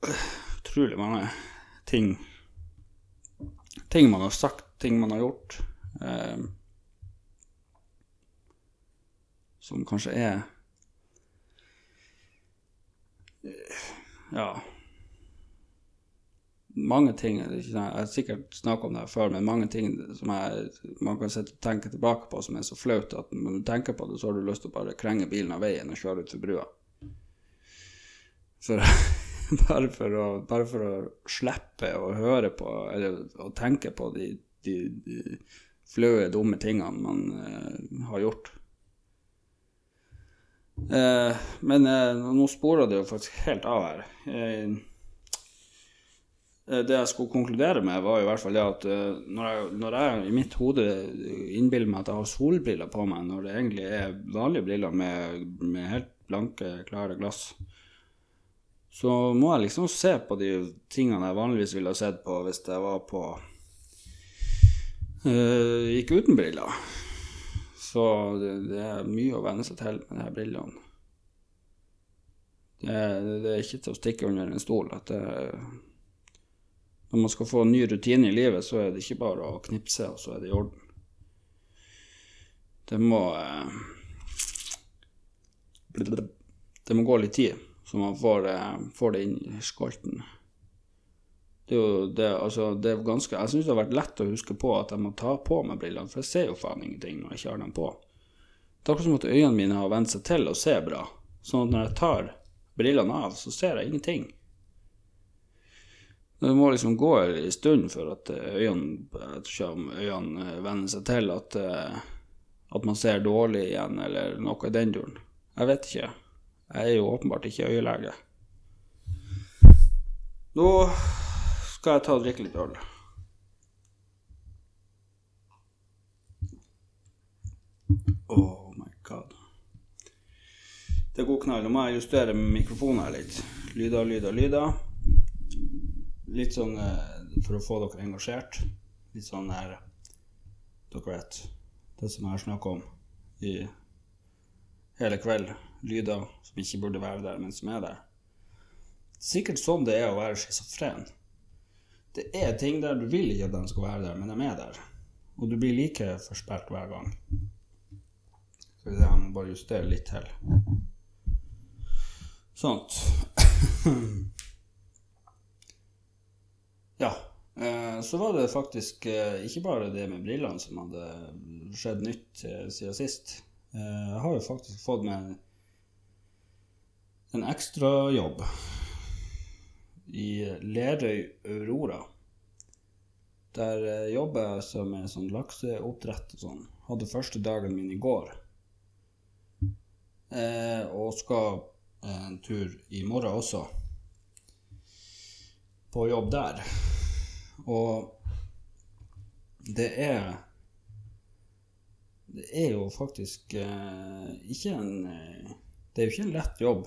[0.00, 1.28] Utrolig mange
[1.86, 2.14] ting
[3.90, 5.60] Ting man har sagt, ting man har gjort.
[6.02, 6.42] Eh,
[9.60, 10.42] som kanskje er
[14.34, 14.50] Ja
[16.74, 20.68] mange ting Jeg har sikkert snakket om det her før, men mange ting som jeg,
[21.00, 24.20] man kan tenke tilbake på som er så flaut at når du tenker på det,
[24.20, 26.66] så har du lyst til å bare krenge bilen av veien og kjøre utfor brua.
[28.60, 28.82] For,
[29.64, 30.94] bare, for å, bare for å
[31.28, 34.32] slippe å høre på eller å tenke på de,
[34.66, 35.38] de, de
[35.90, 38.52] flaue, dumme tingene man eh, har gjort.
[40.90, 44.06] Eh, men eh, nå sporer det jo faktisk helt av her.
[46.70, 50.20] Det jeg skulle konkludere med, var i hvert fall det at når jeg, når jeg
[50.28, 50.84] i mitt hode
[51.56, 55.48] innbiller meg at jeg har solbriller på meg, når det egentlig er vanlige briller med,
[55.64, 57.40] med helt blanke, klare glass,
[58.94, 60.52] så må jeg liksom se på de
[60.90, 63.24] tingene jeg vanligvis ville sett på hvis jeg var på
[65.24, 66.78] eh, Gikk uten briller.
[67.76, 68.04] Så
[68.38, 70.86] det, det er mye å venne seg til med de her brillene.
[72.80, 72.98] Det,
[73.44, 75.20] det er ikke til å stikke under en stol at det,
[77.10, 79.62] når man skal få en ny rutine i livet, så er det ikke bare å
[79.64, 80.78] knipse, og så er det i orden.
[82.90, 83.66] Det må uh,
[86.86, 90.22] Det må gå litt tid, så man får, uh, får det inn i skolten.
[91.70, 94.24] Det er jo det, altså, det er ganske Jeg syns det har vært lett å
[94.26, 97.20] huske på at jeg må ta på meg brillene, for jeg ser jo faen ingenting
[97.20, 97.90] når jeg ikke har dem på.
[98.80, 101.04] Det er akkurat som at øynene mine har vent seg til å se bra,
[101.46, 102.32] sånn at når jeg tar
[102.82, 104.26] brillene av, så ser jeg ingenting.
[106.42, 111.06] Det må liksom gå en stund for at eh, øynene, om øynene eh, venner seg
[111.06, 112.02] til at, eh,
[112.74, 115.22] at man ser dårlig igjen, eller noe i den duren.
[115.54, 116.12] Jeg vet ikke.
[116.74, 118.18] Jeg er jo åpenbart ikke øyelege.
[120.58, 120.70] Nå
[121.80, 122.74] skal jeg ta og drikke litt øl.
[128.28, 129.30] Oh my god.
[131.16, 131.62] Det god knall.
[131.64, 133.38] Nå må jeg justere mikrofonen her litt.
[133.80, 134.74] Lyder, lyder, lyder.
[136.36, 138.60] Litt sånn eh, for å få dere engasjert.
[139.16, 139.78] Litt sånn her
[140.90, 141.38] Dere vet
[142.00, 142.82] det som jeg har snakka om
[143.46, 143.54] i
[145.00, 145.54] hele kveld.
[145.86, 147.96] Lyder som ikke burde være der, men som er der.
[149.16, 151.08] Sikkert sånn det er å være schizofren.
[152.14, 154.56] Det er ting der du vil ikke at de skal være der, men de er
[154.58, 154.78] der.
[155.38, 157.12] Og du blir like forspilt hver gang.
[158.80, 160.26] Skal vi se, jeg må bare justere litt til.
[162.60, 162.96] Sånt.
[167.04, 167.12] ja.
[167.56, 171.06] eh, Så var det faktisk eh, ikke bare det med brillene som hadde
[171.78, 173.38] skjedd nytt eh, siden sist.
[173.70, 175.30] Jeg har jo faktisk fått meg
[177.38, 178.42] en ekstrajobb
[180.12, 180.30] i
[180.62, 182.00] Lerøy Aurora.
[183.54, 186.62] Der eh, jobber jeg altså med sånn lakseoppdrett og sånn.
[186.86, 188.30] Hadde første dagen min i går.
[190.30, 191.64] Eh, og skal
[192.04, 193.64] eh, en tur i morgen også.
[195.90, 196.62] På jobb der.
[197.66, 198.20] Og
[199.70, 200.30] det er
[202.30, 205.50] Det er jo faktisk eh, ikke en eh,
[205.90, 206.86] Det er jo ikke en lett jobb.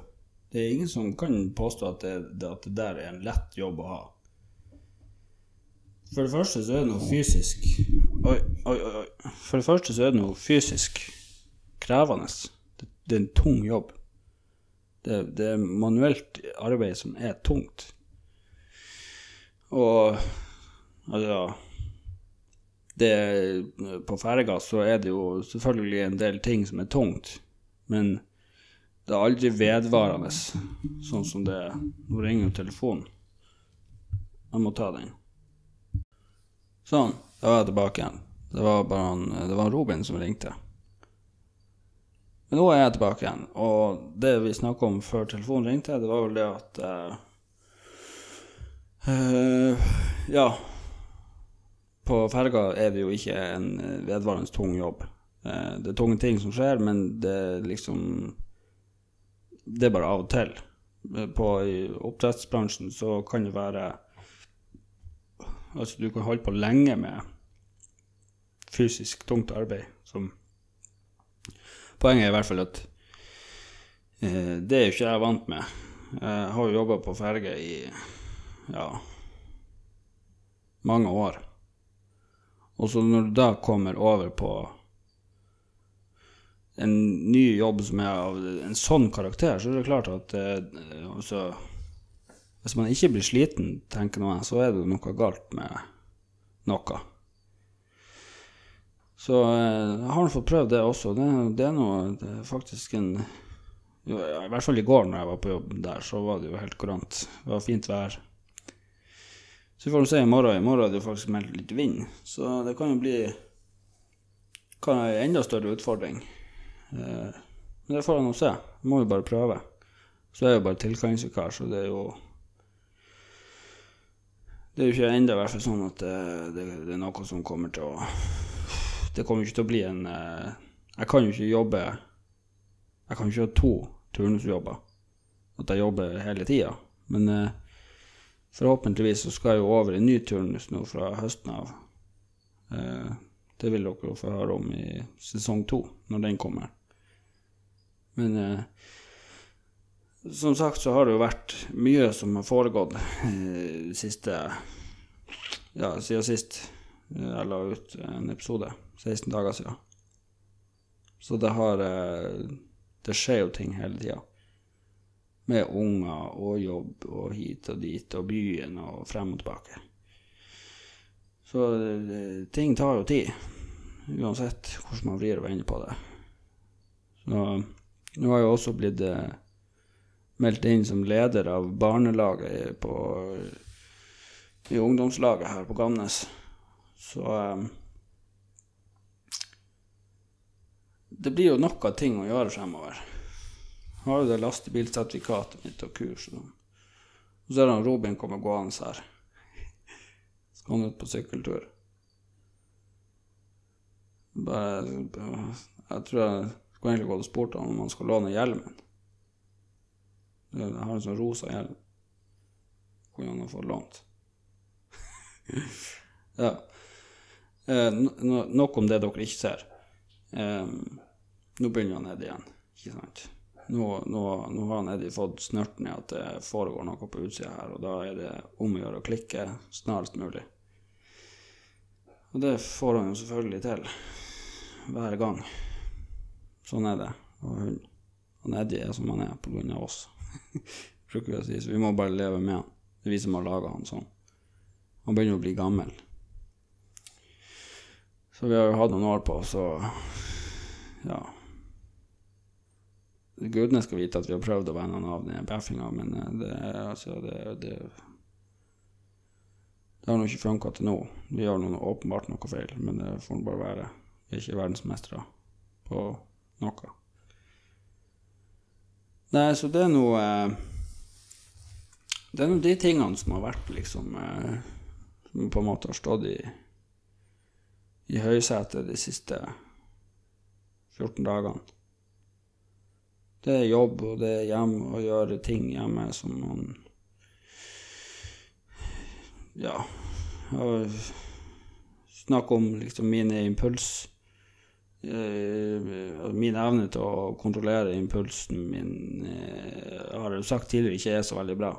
[0.53, 3.79] Det er ingen som kan påstå at det, at det der er en lett jobb
[3.81, 4.01] å ha.
[6.13, 7.63] For det første så er det noe fysisk
[8.29, 8.37] oi,
[8.69, 8.75] oi.
[8.77, 9.05] oi.
[9.41, 11.01] For det første så er det noe fysisk
[11.81, 12.29] krevende.
[12.77, 13.95] Det, det er en tung jobb.
[15.03, 17.89] Det, det er manuelt arbeid som er tungt.
[19.73, 20.19] Og
[21.09, 21.39] altså
[23.01, 23.15] det,
[24.05, 27.39] På ferga så er det jo selvfølgelig en del ting som er tungt,
[27.89, 28.19] men
[29.03, 30.29] det er aldri vedvarende,
[31.03, 31.73] sånn som det er.
[32.07, 33.07] Nå ringer jo telefonen.
[34.53, 35.09] Jeg må ta den.
[36.87, 38.21] Sånn, da var jeg tilbake igjen.
[38.53, 40.53] Det var bare han, det var Robin som ringte.
[42.47, 46.09] Men nå er jeg tilbake igjen, og det vi snakka om før telefonen ringte, det
[46.11, 47.15] var vel det at uh,
[49.09, 49.89] uh,
[50.31, 50.51] Ja.
[52.03, 53.67] På ferga er det jo ikke en
[54.05, 55.01] vedvarende tung jobb.
[55.43, 58.05] Uh, det er tunge ting som skjer, men det er liksom
[59.63, 60.53] Det er bare av og til.
[61.15, 63.91] Eh, På i oppdrettsbransjen så kan det være
[65.73, 67.21] Altså, du kan holde på lenge med
[68.69, 69.87] fysisk tungt arbeid.
[70.05, 70.27] Som
[71.97, 72.81] Poenget er i hvert fall at
[74.21, 75.73] eh, det er jo ikke jeg vant med.
[76.19, 77.73] Jeg har jo jobba på ferge i
[78.69, 78.85] ja
[80.83, 81.39] mange år.
[82.77, 84.51] Og så når du da kommer over på
[86.75, 86.93] en
[87.31, 90.59] ny jobb som er av en sånn karakter, så er det klart at eh,
[91.13, 91.45] altså,
[92.63, 95.69] hvis man ikke blir sliten, tenker jeg, så er det noe galt med
[96.69, 96.99] noe.
[99.23, 101.13] Så eh, jeg har fått prøvd det også.
[101.17, 103.15] Det, det er noe det er faktisk en
[104.03, 106.49] jo, I hvert fall i går når jeg var på jobb der, så var det
[106.49, 107.23] jo helt kurant.
[107.45, 108.17] Det var fint vær.
[109.77, 110.57] Så vi får se i morgen.
[110.57, 113.17] I morgen er det jo faktisk meldt litt vind, så det kan jo bli
[114.83, 116.17] kan en enda større utfordring.
[116.93, 117.41] Eh,
[117.87, 118.51] men det får jeg nå se.
[118.89, 119.59] Må jo bare prøve.
[120.33, 122.13] Så er jeg jo bare tilkallingsvikar, så det er jo
[124.73, 126.13] Det er jo ikke ennå i hvert fall sånn at det,
[126.55, 128.07] det, det, er noe som kommer til å
[129.13, 130.47] Det kommer ikke til å bli en eh,
[130.97, 133.73] Jeg kan jo ikke jobbe Jeg kan jo ikke ha to
[134.13, 134.79] turnusjobber.
[135.61, 136.71] At jeg jobber hele tida.
[137.13, 137.53] Men eh,
[138.53, 141.71] forhåpentligvis så skal jeg jo over i ny turnus nå fra høsten av.
[142.73, 143.09] Eh,
[143.61, 145.81] det vil dere få høre om i sesong to,
[146.13, 146.69] når den kommer.
[148.19, 148.59] Men eh,
[150.31, 154.37] som sagt så har det jo vært mye som har foregått eh, siste
[155.73, 156.61] Ja, siden sist
[157.13, 158.71] jeg la ut en episode.
[158.97, 159.75] 16 dager siden.
[161.19, 162.45] Så det har eh,
[163.01, 164.21] Det skjer jo ting hele tida.
[165.45, 169.81] Med unger og jobb og hit og dit og byen og frem og tilbake.
[171.43, 173.31] Så eh, ting tar jo tid.
[174.07, 175.97] Uansett hvordan man vrir og vender på det.
[177.23, 177.43] Så
[178.15, 179.31] nå har jeg også blitt eh,
[180.43, 182.95] meldt inn som leder av barnelaget på,
[184.69, 186.23] i ungdomslaget her på Gamnes.
[186.97, 187.63] Så eh,
[191.23, 192.97] Det blir jo nok av ting å gjøre fremover.
[193.93, 196.25] Jeg har jo det lastebilsertifikatet mitt og kurs.
[196.35, 196.49] Og,
[197.47, 198.99] så er det Robin kommer gående her.
[200.57, 201.69] Skal han ut på sykkeltur.
[204.33, 206.51] Bare Jeg tror jeg
[206.83, 208.73] skulle egentlig gått og spurt ham om han skal låne hjelmen.
[210.51, 211.77] Jeg har en sånn rosa hjelm.
[213.15, 214.01] Kunne han ha fått lånt.
[216.43, 216.51] ja.
[217.71, 219.63] Eh, no, nok om det dere ikke ser.
[220.35, 220.67] Eh,
[221.63, 223.25] nå begynner han ned igjen, ikke sant.
[223.71, 227.55] Nå, nå, nå har han Eddie fått snørten i at det foregår noe på utsida
[227.61, 230.43] her, og da er det om å gjøre å klikke snarest mulig.
[232.33, 233.93] Og det får han jo selvfølgelig til
[234.91, 235.45] hver gang.
[236.73, 237.11] Sånn er det.
[237.45, 237.75] Og hun,
[238.47, 240.07] han Eddie er som han er på grunn av oss.
[241.13, 241.21] Så
[241.69, 242.69] vi må bare leve med han.
[243.03, 244.07] Det er vi som har laga han sånn.
[245.05, 245.91] Han begynner å bli gammel.
[248.33, 249.77] Så vi har jo hatt noen år på, oss, så
[251.05, 251.19] ja.
[253.35, 256.49] Gudene skal vite at vi har prøvd å vende han av den bæffinga, men det
[256.55, 257.77] er altså, det, det,
[260.01, 260.97] det har nå ikke funka til nå.
[261.29, 263.89] Vi gjør noe, åpenbart noe feil, men det får bare være.
[264.31, 265.27] Vi er ikke verdensmestere
[265.85, 266.07] på
[266.63, 266.91] noe.
[269.33, 270.51] Nei, så det er noe eh,
[272.33, 274.51] Det er nå de tingene som har vært, liksom eh,
[275.31, 276.37] Som på en måte har stått i
[278.13, 279.37] i høysetet de siste
[280.97, 281.61] 14 dagene.
[283.43, 286.63] Det er jobb, og det er hjemme, og gjøre ting hjemme som man
[289.55, 289.83] Ja.
[292.23, 294.07] Snakke om liksom mine impuls
[295.03, 301.35] min evne til å kontrollere impulsen min uh, har jeg sagt tidligere ikke er så
[301.39, 301.73] veldig bra.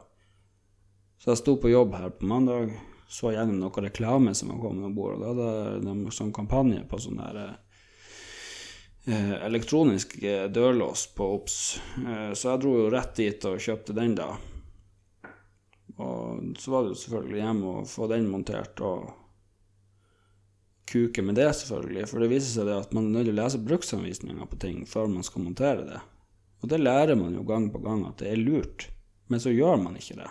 [1.17, 2.75] Så jeg sto på jobb her på mandag,
[3.09, 5.17] så gjennom noe reklame som var kommet om bord.
[5.17, 7.41] Og da hadde de sånn kampanje på sånn der
[9.09, 10.19] uh, elektronisk
[10.53, 11.61] dørlås på OBS.
[12.37, 14.35] så jeg dro jo rett dit og kjøpte den, da.
[16.01, 18.81] Og så var det jo selvfølgelig hjemme å få den montert.
[18.81, 19.24] og
[20.91, 22.07] kuke med det, selvfølgelig.
[22.11, 24.85] For det viser seg det at man er nødt til å lese bruksanvisninger på ting
[24.89, 26.01] før man skal montere det.
[26.63, 28.89] Og det lærer man jo gang på gang at det er lurt,
[29.29, 30.31] men så gjør man ikke det.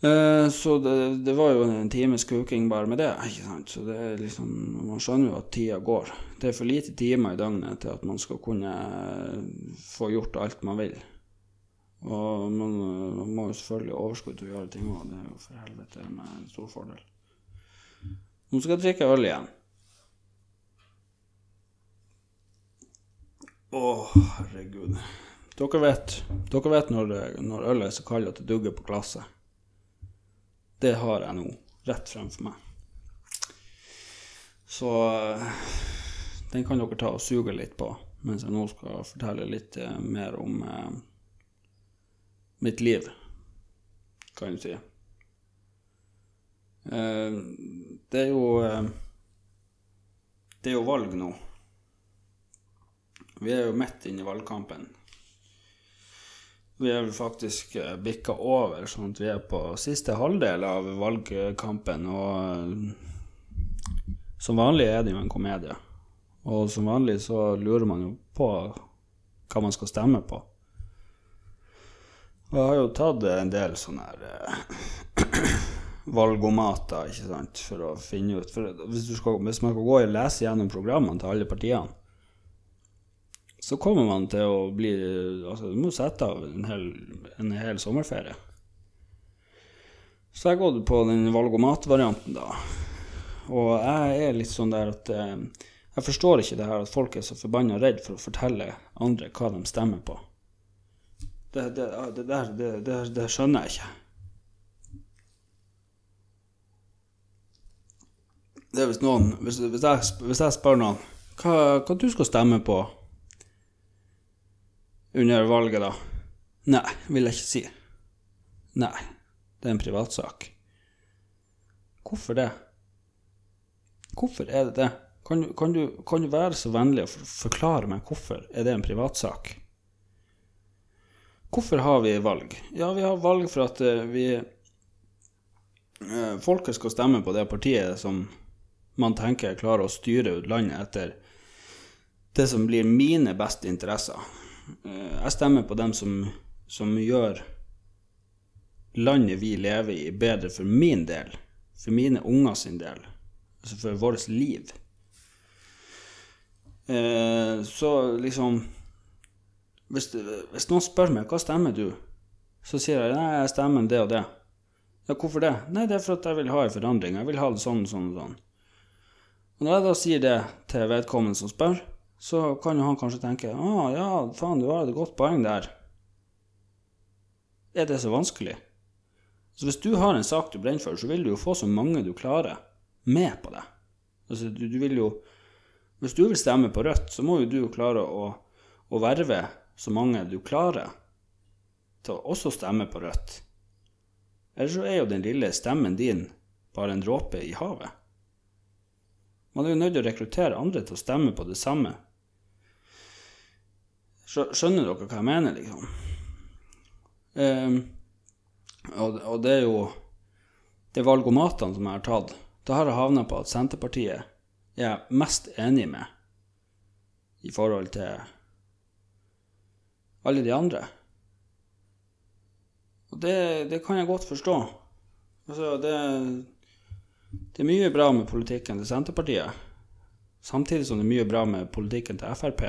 [0.00, 3.10] Eh, så det, det, var jo en times kuking bare med det.
[3.26, 3.68] ikke sant?
[3.68, 4.48] Så det er liksom,
[4.88, 6.12] Man skjønner jo at tida går.
[6.40, 8.72] Det er for lite timer i døgnet til at man skal kunne
[9.84, 10.96] få gjort alt man vil.
[12.08, 12.76] Og man,
[13.18, 15.04] man må jo selvfølgelig overskudd til å gjøre ting òg.
[15.10, 17.09] Det er jo for helvete en stor fordel.
[18.50, 19.48] Nå skal drikke øl igjen.
[23.70, 23.82] Å,
[24.14, 24.96] herregud.
[25.60, 26.16] Dere vet,
[26.50, 29.24] dere vet når, når ølet er så kaldt at det dugger på glasset.
[30.80, 31.50] Det har jeg nå,
[31.86, 32.66] rett fremfor meg.
[34.70, 34.90] Så
[36.52, 37.92] den kan dere ta og suge litt på
[38.26, 40.90] mens jeg nå skal fortelle litt eh, mer om eh,
[42.60, 43.08] mitt liv,
[44.36, 44.76] kan du si.
[46.84, 47.32] Eh,
[48.08, 48.84] det er jo eh,
[50.62, 51.28] Det er jo valg nå.
[53.40, 54.88] Vi er jo midt inne i valgkampen.
[56.80, 60.88] Vi er vel faktisk eh, bikka over, sånn at vi er på siste halvdel av
[61.00, 62.06] valgkampen.
[62.08, 62.36] Og
[64.40, 65.76] som vanlig er det jo en komedie.
[66.48, 68.48] Og som vanlig så lurer man jo på
[69.50, 70.40] hva man skal stemme på.
[72.50, 74.18] Og jeg har jo tatt en del sånne her
[76.10, 80.12] valgomater, ikke sant, for å finne ut for hvis, skal, hvis man skal gå og
[80.12, 81.92] lese gjennom programmene til alle partiene,
[83.60, 84.90] så kommer man til å bli
[85.44, 86.86] Altså, du må sette av en hel,
[87.42, 88.32] en hel sommerferie.
[90.32, 92.54] Så jeg gått på den valgomatvarianten, da.
[93.50, 97.16] Og jeg er litt sånn der at eh, Jeg forstår ikke det her at folk
[97.18, 98.70] er så forbanna redd for å fortelle
[99.02, 100.16] andre hva de stemmer på.
[101.50, 101.88] Det, det,
[102.86, 103.88] det, det skjønner jeg ikke.
[108.70, 111.00] Det er hvis noen Hvis, hvis, jeg, hvis jeg spør noen
[111.40, 112.82] hva, hva du skal stemme på
[115.16, 115.90] under valget, da?
[116.70, 117.62] Nei, vil jeg ikke si.
[118.78, 118.92] Nei,
[119.58, 120.46] det er en privatsak.
[122.06, 122.50] Hvorfor det?
[124.14, 124.90] Hvorfor er det det?
[125.26, 128.86] Kan, kan, du, kan du være så vennlig å forklare meg hvorfor er det en
[128.86, 129.56] privatsak?
[131.50, 132.54] Hvorfor har vi valg?
[132.74, 134.44] Ja, vi har valg for at eh, vi eh,
[136.42, 138.28] Folket skal stemme på det partiet som
[139.00, 141.14] man tenker jeg klarer å styre landet etter
[142.36, 144.18] det som blir mine beste interesser.
[144.84, 146.22] Eh, jeg stemmer på dem som,
[146.70, 147.40] som gjør
[149.00, 151.32] landet vi lever i, bedre for min del.
[151.80, 153.00] For mine unger sin del.
[153.62, 154.70] Altså for vårt liv.
[157.70, 158.56] Så liksom
[159.90, 160.12] hvis,
[160.52, 161.88] hvis, noen spør meg hva stemmer du,
[162.62, 164.20] så sier jeg nei, jeg stemmer det og det.
[165.08, 165.54] Ja, hvorfor det?
[165.74, 167.18] Nei, det er for at jeg vil ha en forandring.
[167.18, 168.36] Jeg vil ha det sånn, sånn sånn.
[169.60, 170.36] Og når jeg da sier det
[170.72, 171.82] til vedkommende som spør,
[172.16, 174.06] så kan jo han kanskje tenke å ah, ja,
[174.36, 175.68] faen, du har et godt poeng der.
[177.76, 178.54] Er det så vanskelig?
[179.52, 181.68] Så hvis du har en sak du brenner for, så vil du jo få så
[181.68, 182.56] mange du klarer,
[183.04, 183.66] med på det.
[184.32, 185.10] Altså, du, du vil jo
[186.00, 188.30] Hvis du vil stemme på Rødt, så må jo du klare å,
[188.88, 189.42] å verve
[189.76, 190.88] så mange du klarer
[192.00, 193.34] til å også stemme på Rødt.
[194.56, 196.24] Ellers så er jo den lille stemmen din
[196.72, 197.99] bare en dråpe i havet.
[199.52, 201.94] Man er jo nødt til å rekruttere andre til å stemme på det samme.
[204.30, 205.88] Skjønner dere hva jeg mener, liksom?
[207.34, 207.80] Um,
[208.94, 209.80] og, og, det er jo
[210.90, 212.34] det er valgomatene som jeg har tatt.
[212.66, 214.22] Da har jeg havna på at Senterpartiet
[214.78, 216.06] er jeg mest enig med
[217.46, 218.22] i forhold til
[220.26, 220.84] alle de andre.
[223.10, 223.36] Og det,
[223.70, 224.56] det kan jeg godt forstå.
[225.50, 225.94] Altså, det,
[227.30, 229.58] det er mye bra med politikken til Senterpartiet,
[230.42, 232.64] samtidig som det er mye bra med politikken til Frp.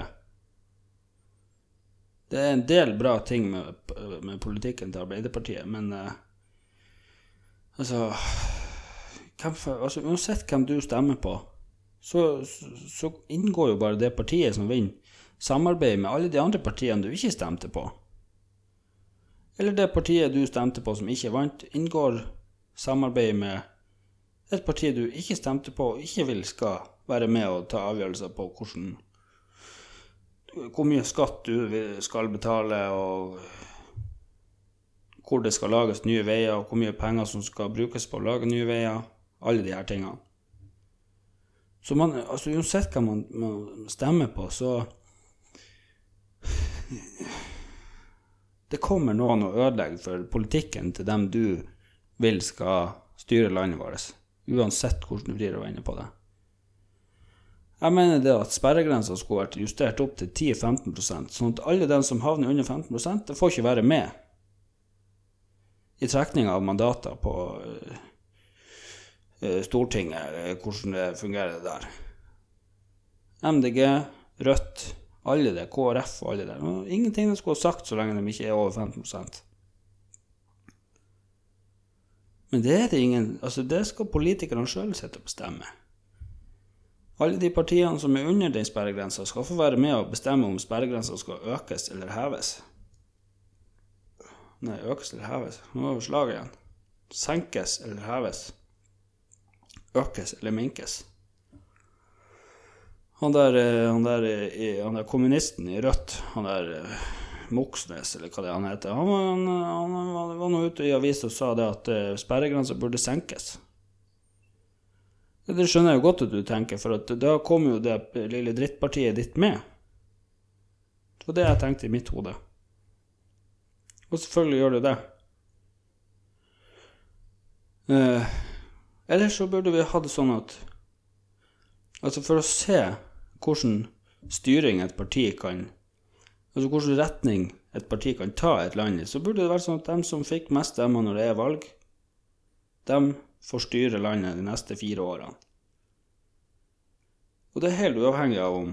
[2.32, 3.74] Det er en del bra ting med,
[4.24, 6.12] med politikken til Arbeiderpartiet, men uh,
[7.78, 8.12] altså,
[9.42, 11.36] hvem, altså Uansett hvem du stemmer på,
[12.02, 12.46] så,
[12.90, 14.94] så inngår jo bare det partiet som vinner
[15.42, 17.82] samarbeid med alle de andre partiene du ikke stemte på.
[19.58, 22.20] Eller det partiet du stemte på som ikke vant, inngår
[22.78, 23.71] samarbeid med
[24.52, 28.34] et parti du ikke stemte på og ikke vil skal være med og ta avgjørelser
[28.36, 28.92] på hvordan
[30.52, 31.70] hvor mye skatt du
[32.04, 33.40] skal betale, og
[35.28, 38.26] hvor det skal lages nye veier, og hvor mye penger som skal brukes på å
[38.26, 39.02] lage nye veier.
[39.42, 40.20] Alle de her tingene.
[41.82, 44.84] Så man, altså uansett hva man, man stemmer på, så
[48.70, 51.46] det kommer noen og ødelegger for politikken til dem du
[52.22, 54.12] vil skal styre landet vårt,
[54.52, 56.08] uansett hvordan du vrir og vender på det.
[57.82, 62.04] Jeg mener det at sperregrensa skulle vært justert opp til 10-15 sånn at alle dem
[62.06, 64.12] som havner under 15 det får ikke være med
[66.02, 67.34] i trekninga av mandater på
[69.42, 71.86] uh, Stortinget, hvordan det fungerer der.
[73.42, 73.80] MDG,
[74.46, 74.84] Rødt,
[75.26, 76.58] alle det, KrF og alle det.
[76.94, 79.06] Ingenting de skulle ha sagt så lenge de ikke er over 15
[82.52, 85.68] Men det er det ingen Altså, det skal politikerne sjøl sitte og bestemme.
[87.22, 90.58] Alle de partiene som er under den sperregrensa, skal få være med og bestemme om
[90.60, 92.56] sperregrensa skal økes eller heves.
[94.66, 95.62] Nei, økes eller heves?
[95.74, 96.52] Nå er vi slaget igjen.
[97.14, 98.42] Senkes eller heves?
[99.98, 101.02] Økes eller minkes?
[103.22, 107.02] Han der, eh, han der, eh, han der kommunisten i Rødt, han der eh,
[107.56, 111.36] Moxnes, eller hva det han heter, han, han, han var nå ute i avisa og
[111.36, 111.92] sa det at
[112.22, 113.56] sperregrensa burde senkes.
[115.52, 119.18] Det skjønner jeg jo godt at du tenker, for da kommer jo det lille drittpartiet
[119.18, 119.60] ditt med.
[121.20, 122.34] Det var det jeg tenkte i mitt hode.
[124.12, 124.96] Og selvfølgelig gjør det det.
[127.92, 128.36] Eh,
[129.08, 130.60] ellers så burde vi ha det sånn at
[132.02, 132.80] Altså, for å se
[133.46, 133.84] hvordan
[134.34, 135.68] styring et parti kan
[136.52, 137.44] Altså hvilken retning
[137.78, 140.26] et parti kan ta et land i, så burde det være sånn at de som
[140.28, 141.70] fikk mest stemmer når det er valg,
[142.90, 142.98] De
[143.46, 145.36] får styre landet de neste fire årene.
[147.54, 148.72] Og det er helt uavhengig av om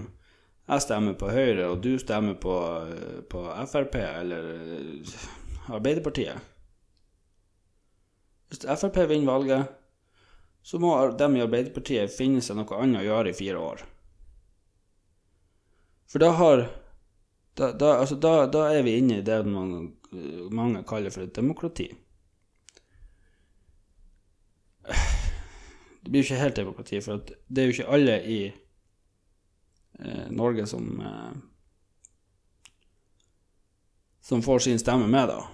[0.69, 2.55] jeg stemmer på Høyre, og du stemmer på,
[3.29, 5.13] på Frp eller eh,
[5.73, 6.41] Arbeiderpartiet.
[8.49, 9.71] Hvis Frp vinner valget,
[10.61, 13.83] så må de i Arbeiderpartiet finne seg noe annet å gjøre i fire år.
[16.09, 16.65] For da har
[17.59, 19.91] Da, da, altså da, da er vi inne i det man,
[20.55, 21.89] mange kaller for et demokrati.
[25.99, 30.63] Det blir jo ikke helt demokrati, for det er jo ikke alle i eh, Norge
[30.71, 31.33] som eh,
[34.29, 35.47] som får sin stemme med, da.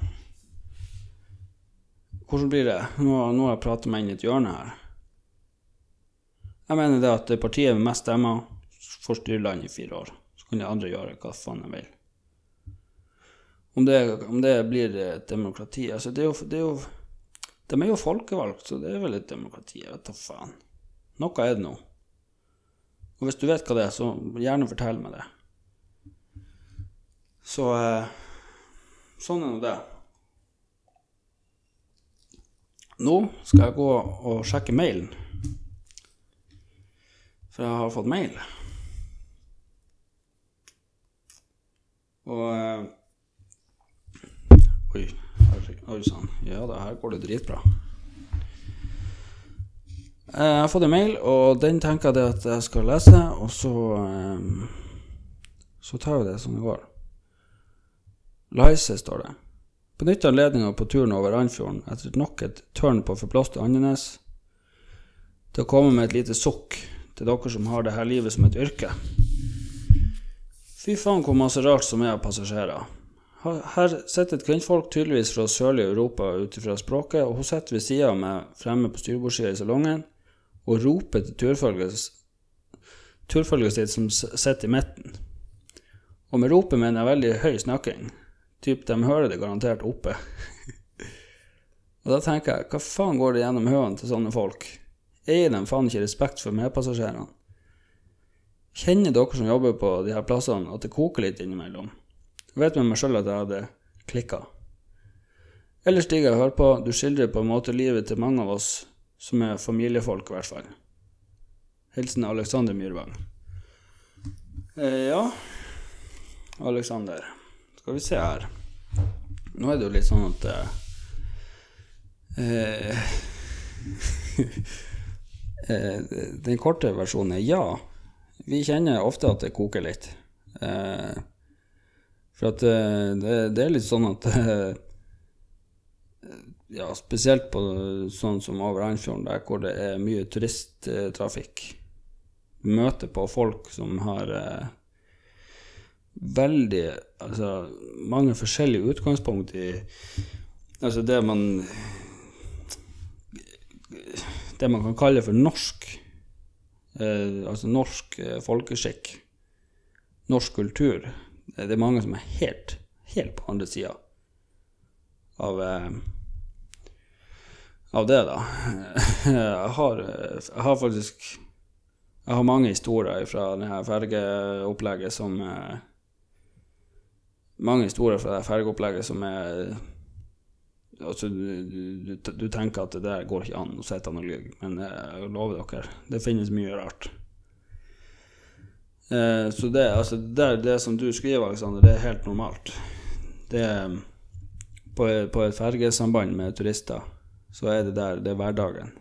[2.29, 2.85] Hvordan blir det?
[2.97, 4.73] Nå, nå har jeg pratet meg inn i et hjørne her.
[6.67, 8.41] Jeg mener det at partiet med mest stemmer
[9.05, 10.11] får styre landet i fire år.
[10.35, 11.87] Så kan de andre gjøre hva faen de vil.
[13.75, 16.75] Om det, om det blir et demokrati Altså, det er, jo, det er jo
[17.67, 19.81] De er jo folkevalgt, så det er vel et demokrati.
[19.81, 20.53] Jeg vet da faen.
[21.19, 21.73] Noe er det nå.
[23.15, 25.25] Og hvis du vet hva det er, så gjerne fortell meg det.
[27.45, 28.13] Så eh,
[29.25, 29.75] Sånn er nå det.
[33.05, 33.87] Nå skal jeg gå
[34.31, 35.07] og sjekke mailen.
[37.55, 38.35] For jeg har fått mail.
[42.27, 42.85] Og eh,
[44.95, 45.09] Oi,
[45.91, 46.29] oi sann.
[46.47, 47.59] Ja det her går det dritbra.
[50.33, 53.51] Eh, jeg har fått en mail, og den tenker jeg at jeg skal lese, og
[53.51, 54.71] så eh,
[55.81, 56.79] Så tar vi det som det går.
[58.55, 59.33] Leise, står det.
[59.99, 64.17] Benytt anledninga på turen over Andfjorden etter nok et tørn på forblåste Andenes
[65.53, 66.79] til å komme med et lite sukk
[67.15, 68.89] til dere som har det her livet som et yrke.
[70.81, 72.94] Fy faen hvor masse rart som er av passasjerer.
[73.45, 77.83] Her sitter et kvinnfolk tydeligvis fra sørlige Europa ut ifra språket, og hun sitter ved
[77.85, 80.01] sida av meg fremme på styrbordssida i salongen
[80.65, 81.35] og roper til
[83.29, 85.13] turfølget sitt som sitter i midten.
[86.33, 88.09] Og med ropet mener jeg veldig høy snakking.
[88.65, 90.15] Typ de hører det garantert oppe.
[92.03, 94.65] og da tenker jeg, hva faen går det gjennom høen til sånne folk?
[95.29, 97.27] Eier de faen ikke respekt for medpassasjerene?
[98.75, 101.93] Kjenner dere som jobber på de her plassene, at det koker litt innimellom?
[102.55, 103.61] Vet med meg sjøl at jeg hadde
[104.07, 104.45] klikka.
[105.85, 108.55] Ellers digger jeg å høre på, du skildrer på en måte livet til mange av
[108.55, 108.69] oss
[109.21, 110.69] som er familiefolk, i hvert fall.
[111.97, 113.11] Hilsen Alexander Myrvang.
[114.79, 115.31] Eh, ja,
[116.59, 117.27] Alexander.
[117.79, 118.47] Skal vi se her.
[119.55, 120.65] Nå er det jo litt sånn at eh,
[125.69, 125.99] eh,
[126.47, 127.63] Den korte versjonen er ja.
[128.47, 130.09] Vi kjenner ofte at det koker litt.
[130.61, 131.15] Eh,
[132.35, 134.73] for at eh, det, det, er litt sånn at eh,
[136.75, 137.61] Ja, spesielt på
[138.11, 141.61] sånn som over Andfjorden, der hvor det er mye turisttrafikk.
[142.65, 144.71] Du møter på folk som har eh,
[146.15, 146.87] veldig
[147.23, 147.49] Altså
[148.11, 149.69] mange forskjellige utgangspunkt i
[150.83, 151.63] Altså det man
[154.59, 155.87] Det man kan kalle for norsk.
[156.99, 159.13] Eh, altså norsk folkeskikk.
[160.31, 161.07] Norsk kultur
[161.53, 162.77] det er mange som er helt,
[163.15, 163.93] helt på andre sida
[165.37, 165.89] av eh,
[167.95, 168.43] av det, da.
[169.25, 171.39] Jeg har, jeg har, faktisk
[172.27, 175.77] Jeg har mange historier fra det her fergeopplegget som eh,
[177.63, 179.77] Mange historier fra det her fergeopplegget som er
[180.99, 184.53] Altså, du, du, du, tenker at det der går ikke an å sitte og lyve,
[184.61, 187.09] men jeg lover dere, det finnes mye rart.
[189.09, 192.73] Eh, så det, altså, det, det, som du skriver, Alexander, det er helt normalt.
[193.49, 193.97] Det er,
[194.97, 197.05] på, på et fergesamband med turister,
[197.53, 198.91] så er det der Det er hverdagen.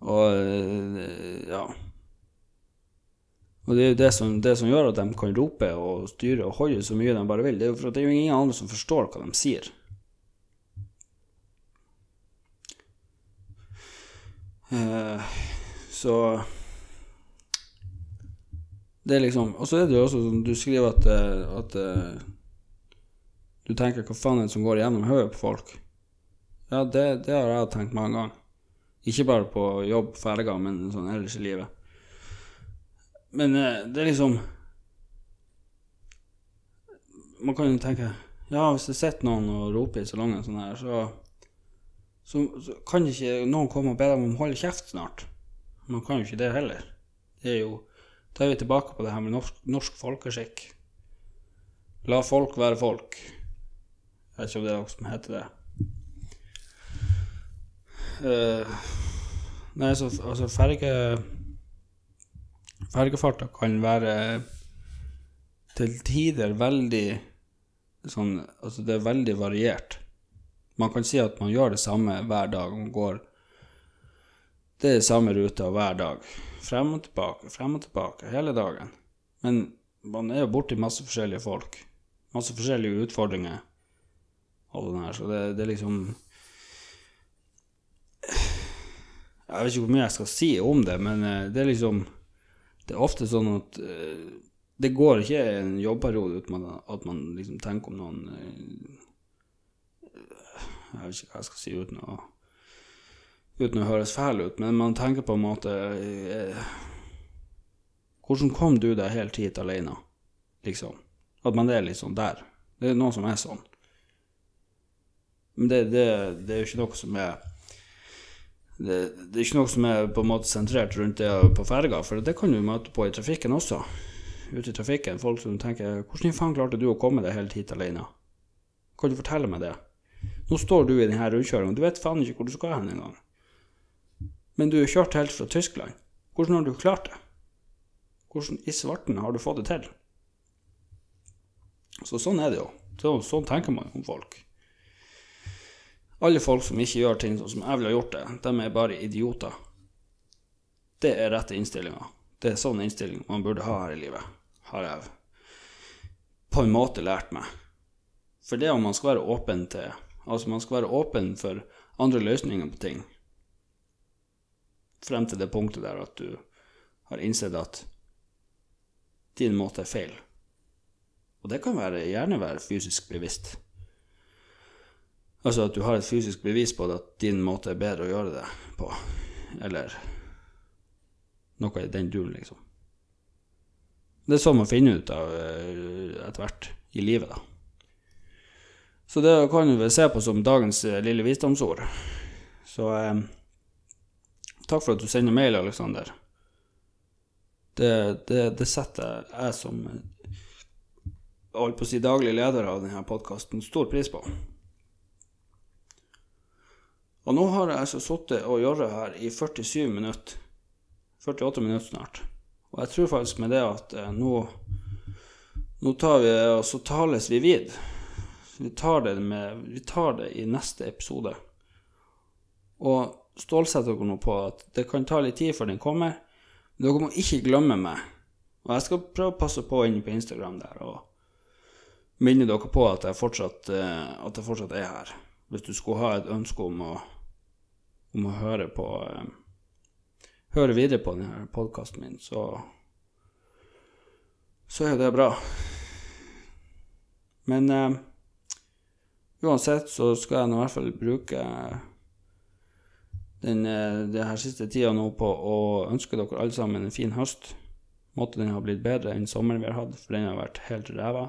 [0.00, 1.64] Og eh, ja.
[3.66, 6.46] Og det er jo det som, det som, gjør at de kan rope og styre
[6.46, 7.58] og holde så mye de bare vil.
[7.58, 9.66] Det er jo for at det er jo ingen andre som forstår hva de sier.
[14.68, 15.20] Uh,
[15.92, 16.14] så
[19.08, 21.76] det er liksom Og så er det jo også sånn du skriver at, eh, at
[21.80, 22.26] uh,
[23.68, 25.72] du tenker hva faen er det som går igjennom hodet på folk?
[26.68, 28.36] Ja, det, det, har jeg tenkt mange ganger.
[29.08, 31.72] Ikke bare på jobb, ferger, men sånn ellers i livet.
[33.36, 34.38] Men uh, det er liksom
[37.44, 38.06] Man kan jo tenke
[38.48, 41.02] Ja, hvis det sitter noen og roper i salongen sånn her, så,
[42.24, 45.26] så, så kan ikke noen komme og be dem om å holde kjeft snart.
[45.88, 46.88] Man kan jo ikke det heller.
[47.44, 47.76] Det er jo
[48.38, 50.60] da er vi tilbake på det her med norsk, norsk folkeskikk.
[52.06, 53.16] La folk være folk.
[53.18, 55.46] Jeg vet ikke om det er noe som heter det.
[58.18, 58.78] Uh,
[59.78, 60.92] nei, så, altså ferge
[62.88, 64.14] Fergefarta kan være
[65.78, 67.06] til tider veldig
[68.08, 69.98] sånn Altså, det er veldig variert.
[70.78, 72.70] Man kan si at man gjør det samme hver dag.
[72.70, 73.18] Man går
[74.78, 76.26] Det er samme ruta hver dag.
[76.62, 78.92] Frem og tilbake, frem og tilbake hele dagen.
[79.42, 79.64] Men
[80.06, 81.80] man er jo borti masse forskjellige folk.
[82.34, 83.58] Masse forskjellige utfordringer
[84.76, 85.94] og den her, så det, det er liksom
[89.48, 92.02] Jeg vet ikke hvor mye jeg skal si om det, men eh, det er liksom
[92.84, 94.26] Det er ofte sånn at eh,
[94.78, 98.98] det går ikke en jobbperiode uten at man liksom tenker om noen eh,
[100.92, 102.20] Jeg vet ikke hva jeg skal si uten å
[103.58, 106.68] uten å høres fæl ut, men man tenker på en måte eh,
[108.28, 109.94] Hvordan kom du deg helt hit alene,
[110.66, 110.98] liksom?
[111.48, 112.42] At man er litt sånn der.
[112.76, 113.62] Det er noen som er sånn.
[115.56, 116.04] Men det, det,
[116.44, 117.38] det er jo ikke noe som er
[118.78, 118.98] det,
[119.32, 122.22] det, er ikke noe som er på en måte sentrert rundt det på ferga, for
[122.22, 123.80] det kan du møte på i trafikken også.
[124.52, 127.72] Ute i trafikken, folk som tenker 'Hvordan faen klarte du å komme deg helt hit
[127.74, 128.06] alene?'
[128.98, 129.74] Kan du fortelle meg det?
[130.50, 133.16] Nå står du i denne rundkjøringa, du vet faen ikke hvor du skal hen engang.
[134.58, 135.94] Men du er kjørt helt fra Tyskland.
[136.34, 137.18] Hvordan har du klart det?
[138.32, 139.86] Hvordan i svarten har du fått det til?
[142.04, 142.68] Så sånn er det jo.
[142.98, 144.34] Så, sånn tenker man om folk.
[146.18, 148.98] Alle folk som ikke gjør ting sånn som jeg ville gjort det, de er bare
[148.98, 149.54] idioter.
[150.98, 152.10] Det er rette innstillinga.
[152.42, 154.26] Det er sånn innstilling man burde ha her i livet,
[154.72, 155.06] har jeg
[156.50, 157.46] på en måte lært meg.
[158.42, 159.94] For det om man skal være åpen til
[160.28, 161.62] Altså, man skal være åpen for
[162.04, 162.98] andre løsninger på ting.
[165.04, 166.36] Frem til det punktet der at du
[167.10, 167.84] har innsett at
[169.38, 170.12] din måte er feil.
[171.42, 173.54] Og det kan være, gjerne være fysisk bevisst.
[175.46, 178.32] Altså at du har et fysisk bevis på at din måte er bedre å gjøre
[178.34, 178.46] det
[178.78, 178.88] på,
[179.62, 179.94] eller
[181.62, 182.58] noe i den duren, liksom.
[184.28, 186.68] Det er sånn man finner ut av eh, etter hvert
[186.98, 187.38] i livet, da.
[189.08, 191.80] Så det kan du vel se på som dagens eh, lille visdomsord.
[192.68, 193.22] Så eh,
[194.68, 196.12] takk for at du sender mail, Aleksander.
[197.78, 199.84] Det, det, det, setter jeg som
[201.54, 204.22] holdt på å si daglig leder av denne podkasten stor pris på.
[207.28, 210.40] Og nå har jeg altså sittet og gjort her i 47 minutter.
[211.26, 212.22] 48 minutter snart.
[212.72, 214.32] Og jeg tror faktisk med det at eh, nå,
[215.84, 217.72] nå tar vi og så tales vi vid.
[218.58, 221.34] Vi tar, det med, vi tar det i neste episode.
[222.78, 226.16] Og stålsett dere nå på at det kan ta litt tid før den kommer.
[226.76, 228.00] Men dere må ikke glemme meg.
[228.66, 230.98] Og jeg skal prøve å passe på inne på Instagram der og
[232.24, 235.14] minne dere på at jeg fortsatt, eh, at jeg fortsatt er her.
[235.48, 236.96] Hvis du skulle ha et ønske om å
[238.16, 239.34] om å høre på um,
[240.56, 242.40] Høre videre på denne podkasten min, så
[244.68, 245.26] så er det bra.
[247.52, 247.98] Men eh,
[249.44, 251.42] uansett så skal jeg nå i hvert fall bruke
[253.42, 255.56] den, eh, det her siste tida nå på å
[255.90, 257.54] ønske dere alle sammen en fin høst.
[258.18, 260.90] Måtte den ha blitt bedre enn sommeren vi har hatt, for den har vært helt
[260.90, 261.28] ræva.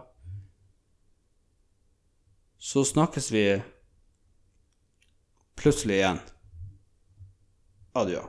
[2.57, 3.45] Så snakkes vi
[5.60, 6.20] plutselig igjen.
[7.95, 8.26] Adjø.